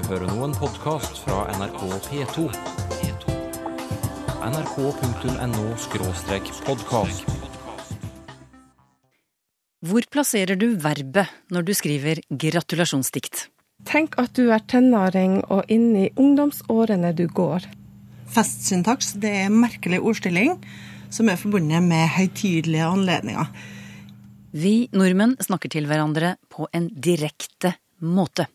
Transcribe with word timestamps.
hører 0.00 0.24
nå 0.30 0.46
en 0.46 0.54
podkast 0.56 1.18
fra 1.20 1.42
NRK 1.52 1.82
P2. 2.06 2.46
nrk.no-podkast. 4.42 7.26
Hvor 9.82 10.02
plasserer 10.14 10.56
du 10.56 10.76
verbet 10.80 11.26
når 11.52 11.62
du 11.68 11.72
skriver 11.76 12.16
gratulasjonsdikt? 12.30 13.50
Tenk 13.84 14.16
at 14.22 14.32
du 14.38 14.48
er 14.54 14.62
tenåring 14.64 15.44
og 15.52 15.68
inne 15.68 16.06
i 16.06 16.12
ungdomsårene 16.16 17.12
du 17.18 17.26
går. 17.28 17.60
Festsyntaks 18.32 19.12
det 19.20 19.32
er 19.44 19.52
merkelig 19.52 20.00
ordstilling 20.00 20.56
som 21.12 21.28
er 21.28 21.36
forbundet 21.36 21.84
med 21.84 22.08
høytidelige 22.16 22.88
anledninger. 22.88 23.44
Vi 24.56 24.88
nordmenn 24.96 25.36
snakker 25.40 25.68
til 25.72 25.86
hverandre 25.90 26.36
på 26.52 26.68
en 26.72 26.88
direkte 26.92 27.72
måte. 28.00 28.46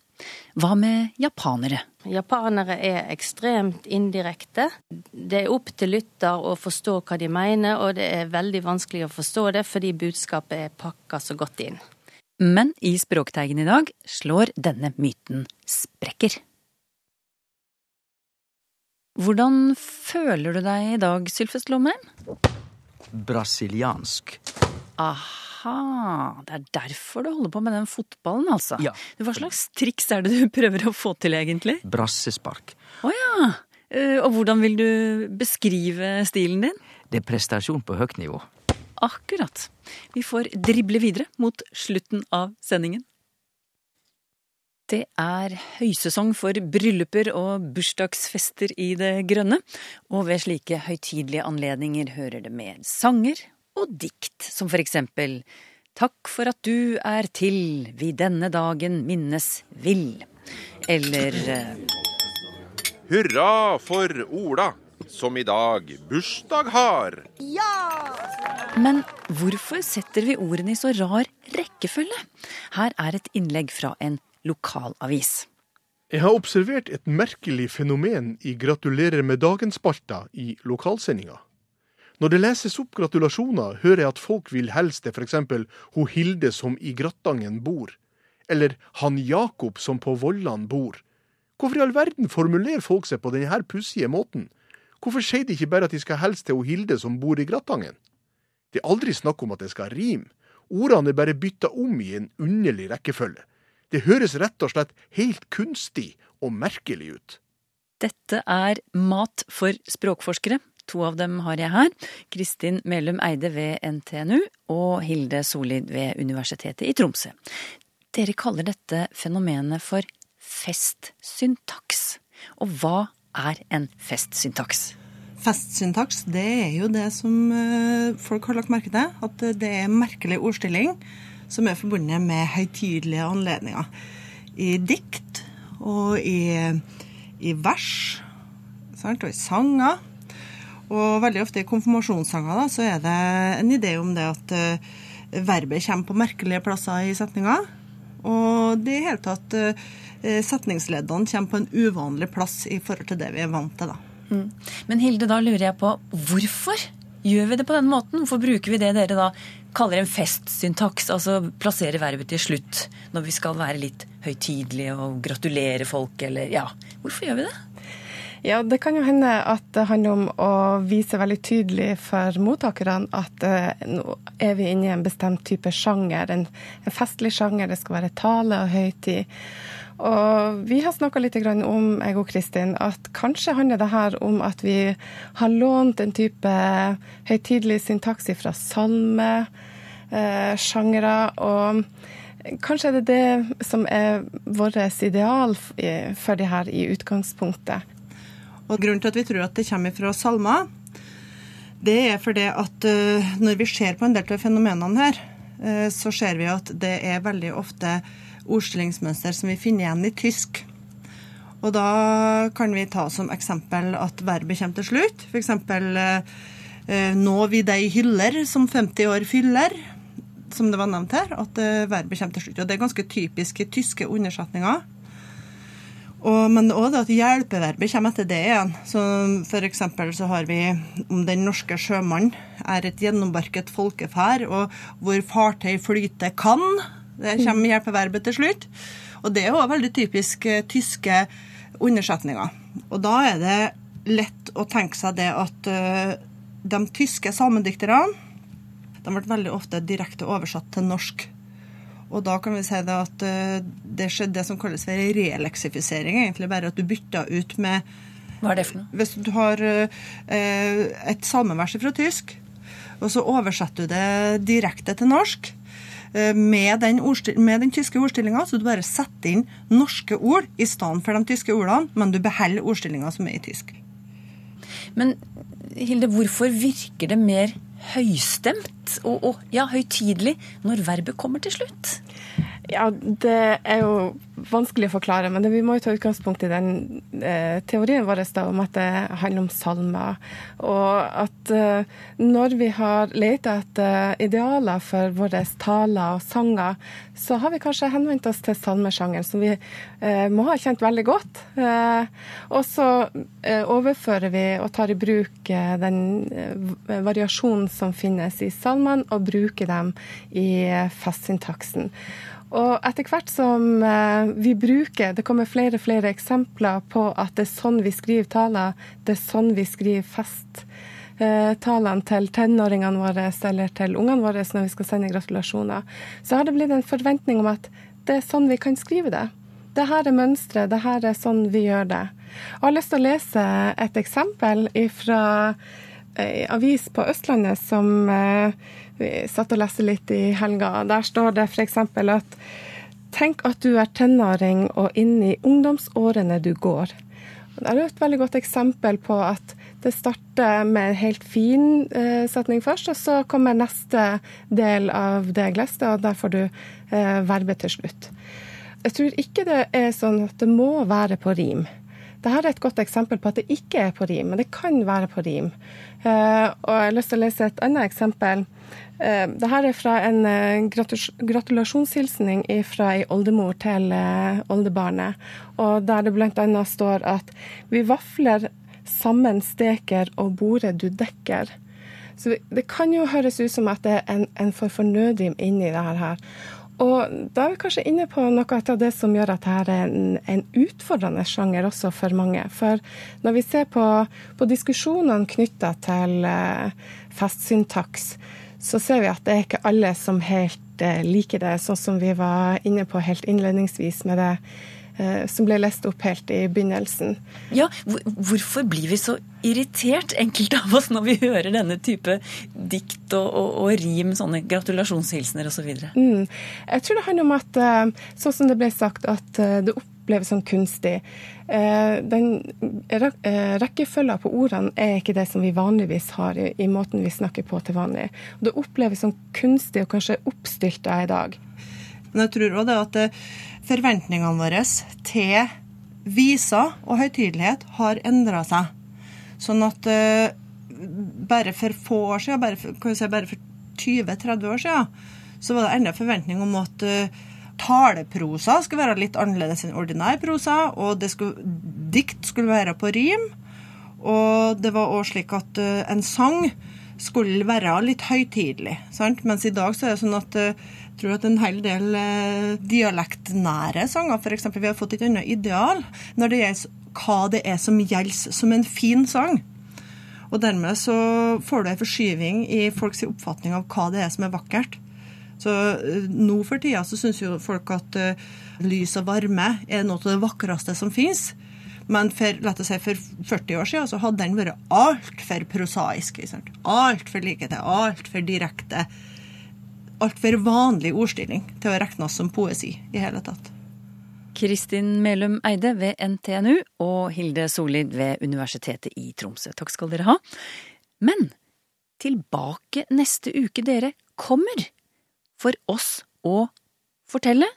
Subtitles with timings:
[0.57, 1.83] Hva med japanere?
[2.09, 4.65] Japanere er ekstremt indirekte.
[4.89, 9.03] Det er opp til lytter å forstå hva de mener, og det er veldig vanskelig
[9.05, 11.77] å forstå det fordi budskapet er pakka så godt inn.
[12.41, 16.39] Men i Språkteigen i dag slår denne myten sprekker.
[19.21, 22.01] Hvordan føler du deg i dag, Sylfest Lomheim?
[23.13, 24.39] Brasiliansk.
[25.67, 28.77] Aha, det er derfor du holder på med den fotballen, altså.
[28.83, 28.93] Ja.
[29.19, 31.79] Hva slags triks er det du prøver å få til, egentlig?
[31.83, 32.75] Brassespark.
[33.03, 33.49] Å ja.
[33.89, 34.87] Eh, Og hvordan vil du
[35.39, 36.79] beskrive stilen din?
[37.11, 38.39] Det er prestasjon på høyt nivå.
[39.03, 39.67] Akkurat.
[40.15, 43.03] Vi får drible videre mot slutten av sendingen.
[44.87, 49.59] Det er høysesong for brylluper og bursdagsfester i det grønne,
[50.15, 53.41] og ved slike høytidelige anledninger hører det med sanger
[53.77, 55.41] og dikt, som for eksempel
[55.97, 60.19] Takk for at du er til, vi denne dagen minnes vil.
[60.85, 61.95] Eller eh,
[63.09, 64.67] Hurra for Ola,
[65.09, 67.17] som i dag bursdag har.
[68.77, 69.01] Men
[69.39, 71.25] hvorfor setter vi ordene i så rar
[71.57, 72.21] rekkefølge?
[72.77, 75.47] Her er et innlegg fra en lokalavis.
[76.13, 81.41] Jeg har observert et merkelig fenomen i Gratulerer med dagen-spalta i lokalsendinga.
[82.17, 85.35] Når det leses opp gratulasjoner, hører jeg at folk vil helst til f.eks.
[85.93, 87.91] ho Hilde som i Grattangen bor,
[88.49, 88.73] eller
[89.03, 90.97] han Jakob som på Vollan bor.
[91.61, 94.47] Hvorfor i all verden formulerer folk seg på denne pussige måten?
[94.97, 97.45] Hvorfor sier de ikke bare at de skal helst til ho Hilde som bor i
[97.45, 97.93] Grattangen?
[98.73, 100.31] Det er aldri snakk om at det skal rime.
[100.73, 103.45] Ordene er bare bytta om i en underlig rekkefølge.
[103.93, 107.37] Det høres rett og slett helt kunstig og merkelig ut.
[108.01, 110.59] Dette er Mat for språkforskere.
[110.87, 111.89] To av dem har jeg her.
[112.33, 114.39] Kristin Melum Eide ved NTNU
[114.71, 117.33] og Hilde Solid ved Universitetet i Tromsø.
[118.15, 120.07] Dere kaller dette fenomenet for
[120.39, 122.17] festsyntaks.
[122.63, 124.93] Og hva er en festsyntaks?
[125.43, 129.11] Festsyntaks det er jo det som eh, folk har lagt merke til.
[129.23, 130.95] At det er merkelig ordstilling
[131.51, 133.91] som er forbundet med høytidelige anledninger.
[134.57, 135.43] I dikt
[135.77, 136.39] og i,
[137.39, 137.91] i vers
[138.97, 139.23] sant?
[139.23, 140.01] og i sanger.
[140.87, 143.15] Og veldig ofte i konfirmasjonssanger da, så er det
[143.59, 144.91] en idé om det at uh,
[145.35, 147.57] verbet kommer på merkelige plasser i setninga.
[148.27, 149.87] Og det i hele tatt uh,
[150.23, 153.91] setningsleddene kommer på en uvanlig plass i forhold til det vi er vant til.
[153.91, 153.99] da.
[154.87, 156.87] Men Hilde, da lurer jeg på hvorfor
[157.27, 158.23] gjør vi det på den måten?
[158.23, 159.29] Hvorfor bruker vi det dere da
[159.77, 165.19] kaller en festsyntaks, altså plasserer verbet til slutt når vi skal være litt høytidelige og
[165.23, 166.65] gratulere folk, eller ja.
[167.03, 167.55] Hvorfor gjør vi det?
[168.45, 170.51] Ja, det kan jo hende at det handler om å
[170.85, 175.71] vise veldig tydelig for mottakerne at eh, nå er vi inne i en bestemt type
[175.73, 176.45] sjanger, en,
[176.85, 177.71] en festlig sjanger.
[177.71, 179.41] Det skal være tale og høytid.
[179.97, 184.43] Og vi har snakka litt om, jeg og Kristin, at kanskje handler det her om
[184.45, 184.93] at vi
[185.41, 186.53] har lånt en type
[187.25, 189.47] høytidelig syntaks fra salme,
[190.13, 190.53] eh.
[190.53, 191.83] Og
[192.61, 197.96] kanskje er det det som er vårt ideal for det her i utgangspunktet.
[198.67, 200.67] Og grunnen til at vi tror at det kommer fra salmer,
[201.83, 205.19] det er fordi at eh, når vi ser på en del av fenomenene her,
[205.61, 207.99] eh, så ser vi at det er veldig ofte
[208.47, 210.63] ordstillingsmønster som vi finner igjen i tysk.
[211.61, 215.27] Og da kan vi ta som eksempel at verbet kommer til slutt.
[215.29, 215.53] F.eks.
[216.87, 219.75] Eh, 'nå vi deg hyller som 50 år fyller',
[220.55, 221.33] som det var nevnt her.
[221.35, 221.59] At
[221.91, 222.59] verbet kommer til slutt.
[222.59, 224.85] Og det er ganske typisk i tyske undersetninger.
[226.25, 228.71] Og, men òg at hjelpeverbet kommer etter det igjen.
[228.89, 229.01] Så
[229.61, 230.59] eksempel så har vi
[231.07, 232.33] om den norske sjømannen
[232.65, 234.73] er et gjennombarket folkeferd, og
[235.03, 236.63] hvor fartøy flyter kan.
[237.21, 238.65] Det kommer hjelpeverbet til slutt.
[239.23, 241.25] Og det er òg veldig typisk eh, tyske
[241.83, 242.53] undersetninger.
[242.89, 243.59] Og da er det
[244.07, 246.17] lett å tenke seg det at eh,
[246.67, 248.25] de tyske samedikterne
[249.07, 251.27] de ble veldig ofte direkte oversatt til norsk.
[252.07, 253.59] Og da kan vi si det at eh,
[253.99, 256.21] det skjedde det som kalles for releksifisering.
[256.23, 257.87] Egentlig bare at du bytta ut med
[258.39, 258.89] Hva er det for noe?
[258.95, 260.03] Hvis du har eh,
[261.09, 262.35] et salmevers fra tysk,
[263.01, 265.51] og så oversetter du det direkte til norsk,
[266.13, 267.01] eh, med den,
[267.43, 271.33] med den tyske ordstillinga, så du bare setter inn norske ord i stedet for de
[271.33, 273.73] tyske ordene, men du beholder ordstillinga som er i tysk.
[274.97, 275.17] Men
[275.77, 277.51] Hilde, hvorfor virker det mer
[277.93, 281.97] høystemt og, og ja, høytidelig når verbet kommer til slutt?
[282.67, 283.91] Ja, det er jo
[284.51, 286.67] vanskelig å forklare, men det, vi må jo ta utgangspunkt i den
[287.15, 288.87] eh, teorien vår da, om at det
[289.21, 290.19] handler om salmer.
[290.59, 291.87] Og at eh,
[292.19, 296.75] når vi har lett etter idealer for våre taler og sanger,
[297.17, 301.07] så har vi kanskje henvendt oss til salmesjangeren, som vi eh, må ha kjent veldig
[301.07, 301.43] godt.
[301.55, 302.89] Eh, og så
[303.47, 306.03] eh, overfører vi og tar i bruk eh, den
[307.07, 309.95] variasjonen som finnes i salmene, og bruker dem
[310.35, 310.49] i
[310.99, 311.93] festsyntaksen.
[312.55, 317.35] Og etter hvert som eh, vi bruker Det kommer flere og flere eksempler på at
[317.35, 323.27] det er sånn vi skriver taler, det er sånn vi skriver festtalene til tenåringene våre
[323.51, 325.83] eller til ungene våre når vi skal sende gratulasjoner.
[326.23, 327.67] Så har det blitt en forventning om at
[328.07, 329.27] det er sånn vi kan skrive det.
[329.75, 332.05] Det her er mønsteret, det her er sånn vi gjør det.
[332.07, 333.43] Jeg har lyst til å lese
[333.77, 335.21] et eksempel fra
[336.17, 338.55] ei eh, avis på Østlandet som eh,
[338.99, 340.83] vi satt og leste litt i helga.
[340.87, 341.77] Der står det f.eks.
[341.77, 342.37] at
[343.15, 346.93] tenk at du er tenåring og inn i ungdomsårene du går.
[347.57, 352.27] Det er et veldig godt eksempel på at det starter med en helt fin eh,
[352.29, 354.19] setning først, og så kommer neste
[354.53, 358.11] del av det jeg leste, og der får du eh, verbet til slutt.
[358.85, 361.65] Jeg tror ikke det er sånn at det må være på rim.
[362.17, 364.79] Dette er et godt eksempel på at det ikke er på rim, men det kan
[364.87, 365.51] være på rim.
[366.01, 368.43] Eh, og jeg har lyst til å lese et annet eksempel.
[368.97, 370.65] Eh, Dette er fra en eh,
[371.29, 373.93] gratulasjonshilsning fra ei oldemor til
[374.53, 375.21] oldebarnet.
[375.61, 376.65] Og der det bl.a.
[376.65, 377.31] står at
[377.69, 378.49] vi vafler
[378.87, 381.51] sammen steker og bordet du dekker.
[382.17, 385.69] Så det kan jo høres ut som at det er en, en for fornødrim inni
[385.69, 386.17] det her.
[386.83, 389.87] Og da er vi kanskje inne på noe av det som gjør at dette er
[389.87, 392.43] en, en utfordrende sjanger også for mange.
[392.53, 392.81] For
[393.25, 393.85] når vi ser på,
[394.37, 396.69] på diskusjonene knytta til uh,
[397.17, 398.11] festsyntaks,
[398.61, 402.01] så ser vi at det er ikke alle som helt uh, liker det, sånn som
[402.01, 404.76] vi var inne på helt innledningsvis med det Eh,
[405.29, 407.17] som ble lest opp helt i begynnelsen.
[407.53, 412.17] Ja, Hvorfor blir vi så irritert, enkelte av oss, når vi hører denne type
[412.53, 415.69] dikt og, og, og rim, sånne gratulasjonshilsener osv.?
[415.77, 416.25] Så mm.
[416.71, 419.75] Jeg tror det handler om at, eh, sånn som det ble sagt, at eh, det
[419.77, 421.01] oppleves som kunstig.
[421.47, 422.27] Den
[423.61, 427.43] rekkefølgen på ordene er ikke det som vi vanligvis har i, i måten vi snakker
[427.47, 428.05] på til vanlig.
[428.39, 431.35] Det oppleves som kunstig og kanskje oppstylta i dag.
[432.13, 432.99] Men jeg tror òg det at
[433.67, 434.63] forventningene våre
[435.07, 435.49] til
[436.07, 438.71] viser og høytidelighet har endra seg.
[439.41, 440.33] Sånn at uh,
[441.29, 443.41] bare for få år siden, bare for, si, for
[443.77, 444.93] 20-30 år siden,
[445.39, 447.25] så var det enda forventning om at uh,
[447.61, 451.43] taleprosa skulle være litt annerledes enn ordinær prosa, og skulle,
[451.93, 453.29] dikt skulle være på rim.
[453.97, 456.51] Og det var òg slik at uh, en sang
[456.97, 458.77] skulle være litt høytidelig.
[458.93, 459.21] Sant?
[459.27, 460.37] Mens i dag så er det sånn at
[460.99, 464.49] tror at en hel del eh, dialektnære sanger, f.eks.
[464.55, 465.83] Vi har fått et annet ideal
[466.17, 469.39] når det gjelder hva det er som gjelder som en fin sang.
[470.27, 470.97] Og dermed så
[471.45, 474.79] får du en forskyving i folks oppfatning av hva det er som er vakkert.
[475.41, 478.29] Så uh, nå for tida så syns jo folk at uh,
[478.65, 481.29] lys og varme er noe av det vakreste som fins.
[481.87, 482.99] Men for, la oss si, for
[483.29, 486.19] 40 år siden så hadde den vært altfor prosaisk.
[486.67, 488.87] Altfor like til, altfor direkte
[490.03, 493.51] altfor vanlig ordstilling til å regnes som poesi i hele tatt.
[494.37, 499.49] Kristin Melum Eide ved NTNU og Hilde Solid ved Universitetet i Tromsø.
[499.57, 500.17] Takk skal dere ha.
[501.01, 501.31] Men
[502.01, 504.67] tilbake neste uke, dere kommer,
[505.41, 506.45] for oss å
[507.09, 507.49] fortelle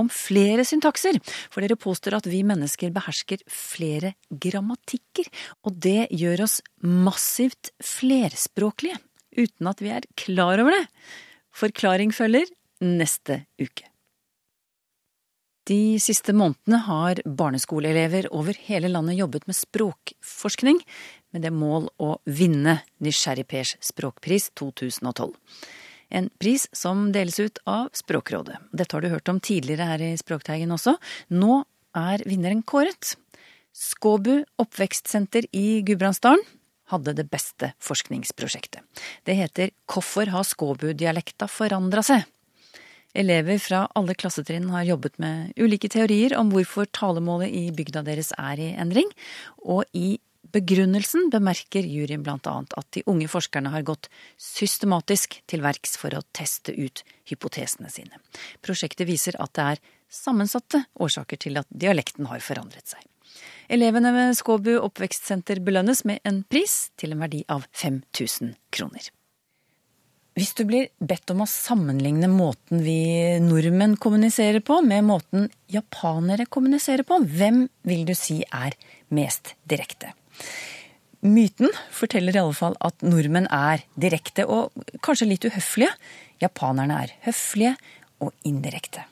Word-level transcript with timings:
om 0.00 0.08
flere 0.12 0.64
syntakser, 0.64 1.18
for 1.52 1.64
dere 1.64 1.80
påstår 1.80 2.18
at 2.18 2.28
vi 2.28 2.42
mennesker 2.44 2.92
behersker 2.92 3.40
flere 3.52 4.14
grammatikker, 4.28 5.28
og 5.64 5.80
det 5.88 6.08
gjør 6.12 6.46
oss 6.46 6.60
massivt 6.84 7.72
flerspråklige, 7.84 9.00
uten 9.36 9.72
at 9.72 9.84
vi 9.84 9.92
er 9.96 10.08
klar 10.20 10.60
over 10.60 10.76
det. 10.76 10.84
Forklaring 11.56 12.12
følger 12.14 12.48
neste 12.80 13.44
uke. 13.60 13.90
De 15.70 16.00
siste 16.02 16.32
månedene 16.34 16.80
har 16.86 17.20
barneskoleelever 17.24 18.30
over 18.34 18.56
hele 18.66 18.88
landet 18.90 19.20
jobbet 19.20 19.44
med 19.46 19.58
språkforskning, 19.58 20.80
med 21.30 21.44
det 21.46 21.52
mål 21.54 21.86
å 22.02 22.16
vinne 22.26 22.80
Nysgjerrigpers 23.04 23.76
språkpris 23.84 24.48
2012. 24.58 25.30
En 26.10 26.26
pris 26.42 26.66
som 26.74 27.10
deles 27.14 27.38
ut 27.38 27.60
av 27.70 27.92
Språkrådet. 27.94 28.56
Dette 28.74 28.96
har 28.96 29.04
du 29.04 29.12
hørt 29.12 29.30
om 29.30 29.38
tidligere 29.38 29.86
her 29.92 30.02
i 30.02 30.16
Språkteigen 30.18 30.74
også. 30.74 30.96
Nå 31.30 31.60
er 31.94 32.24
vinneren 32.26 32.64
kåret. 32.66 33.14
Skåbu 33.70 34.40
oppvekstsenter 34.58 35.46
i 35.54 35.84
Gudbrandsdalen 35.86 36.42
hadde 36.90 37.14
det 37.18 37.26
beste 37.30 37.72
forskningsprosjektet. 37.82 38.82
Det 39.24 39.38
heter 39.38 39.72
Hvorfor 39.90 40.30
har 40.34 40.46
skåbu-dialekta 40.46 41.48
forandra 41.50 42.04
seg? 42.06 42.26
Elever 43.10 43.58
fra 43.58 43.84
alle 43.98 44.14
klassetrinn 44.14 44.68
har 44.70 44.86
jobbet 44.86 45.16
med 45.18 45.54
ulike 45.58 45.90
teorier 45.90 46.36
om 46.38 46.52
hvorfor 46.54 46.86
talemålet 46.94 47.50
i 47.50 47.70
bygda 47.74 48.04
deres 48.06 48.30
er 48.38 48.60
i 48.62 48.68
endring, 48.78 49.08
og 49.66 49.82
i 49.96 50.20
begrunnelsen 50.54 51.28
bemerker 51.30 51.86
juryen 51.86 52.24
blant 52.26 52.46
annet 52.50 52.74
at 52.78 52.88
de 52.94 53.02
unge 53.10 53.28
forskerne 53.30 53.72
har 53.74 53.86
gått 53.86 54.08
systematisk 54.40 55.40
til 55.50 55.62
verks 55.64 55.96
for 56.00 56.14
å 56.14 56.24
teste 56.36 56.74
ut 56.74 57.02
hypotesene 57.30 57.90
sine. 57.92 58.22
Prosjektet 58.62 59.08
viser 59.10 59.38
at 59.42 59.54
det 59.58 59.66
er 59.74 59.82
sammensatte 60.10 60.84
årsaker 60.98 61.38
til 61.46 61.60
at 61.60 61.70
dialekten 61.70 62.30
har 62.30 62.42
forandret 62.42 62.94
seg. 62.94 63.02
Elevene 63.70 64.12
ved 64.14 64.36
Skåbu 64.38 64.74
oppvekstsenter 64.80 65.62
belønnes 65.64 66.04
med 66.08 66.20
en 66.26 66.42
pris 66.50 66.90
til 67.00 67.14
en 67.14 67.24
verdi 67.24 67.44
av 67.48 67.66
5000 67.70 68.54
kroner. 68.74 69.10
Hvis 70.38 70.54
du 70.56 70.62
blir 70.64 70.88
bedt 71.02 71.30
om 71.34 71.42
å 71.42 71.48
sammenligne 71.50 72.28
måten 72.30 72.84
vi 72.84 73.36
nordmenn 73.42 73.96
kommuniserer 74.00 74.62
på 74.64 74.78
med 74.86 75.04
måten 75.08 75.48
japanere 75.68 76.46
kommuniserer 76.46 77.04
på, 77.04 77.18
hvem 77.26 77.64
vil 77.86 78.06
du 78.08 78.14
si 78.16 78.38
er 78.46 78.76
mest 79.12 79.56
direkte? 79.68 80.14
Myten 81.20 81.68
forteller 81.92 82.36
i 82.36 82.40
alle 82.40 82.56
fall 82.56 82.78
at 82.80 83.02
nordmenn 83.04 83.50
er 83.52 83.82
direkte 84.00 84.46
og 84.48 84.72
kanskje 85.04 85.28
litt 85.28 85.44
uhøflige. 85.44 85.92
Japanerne 86.40 87.02
er 87.04 87.12
høflige 87.26 87.74
og 88.24 88.32
indirekte. 88.48 89.04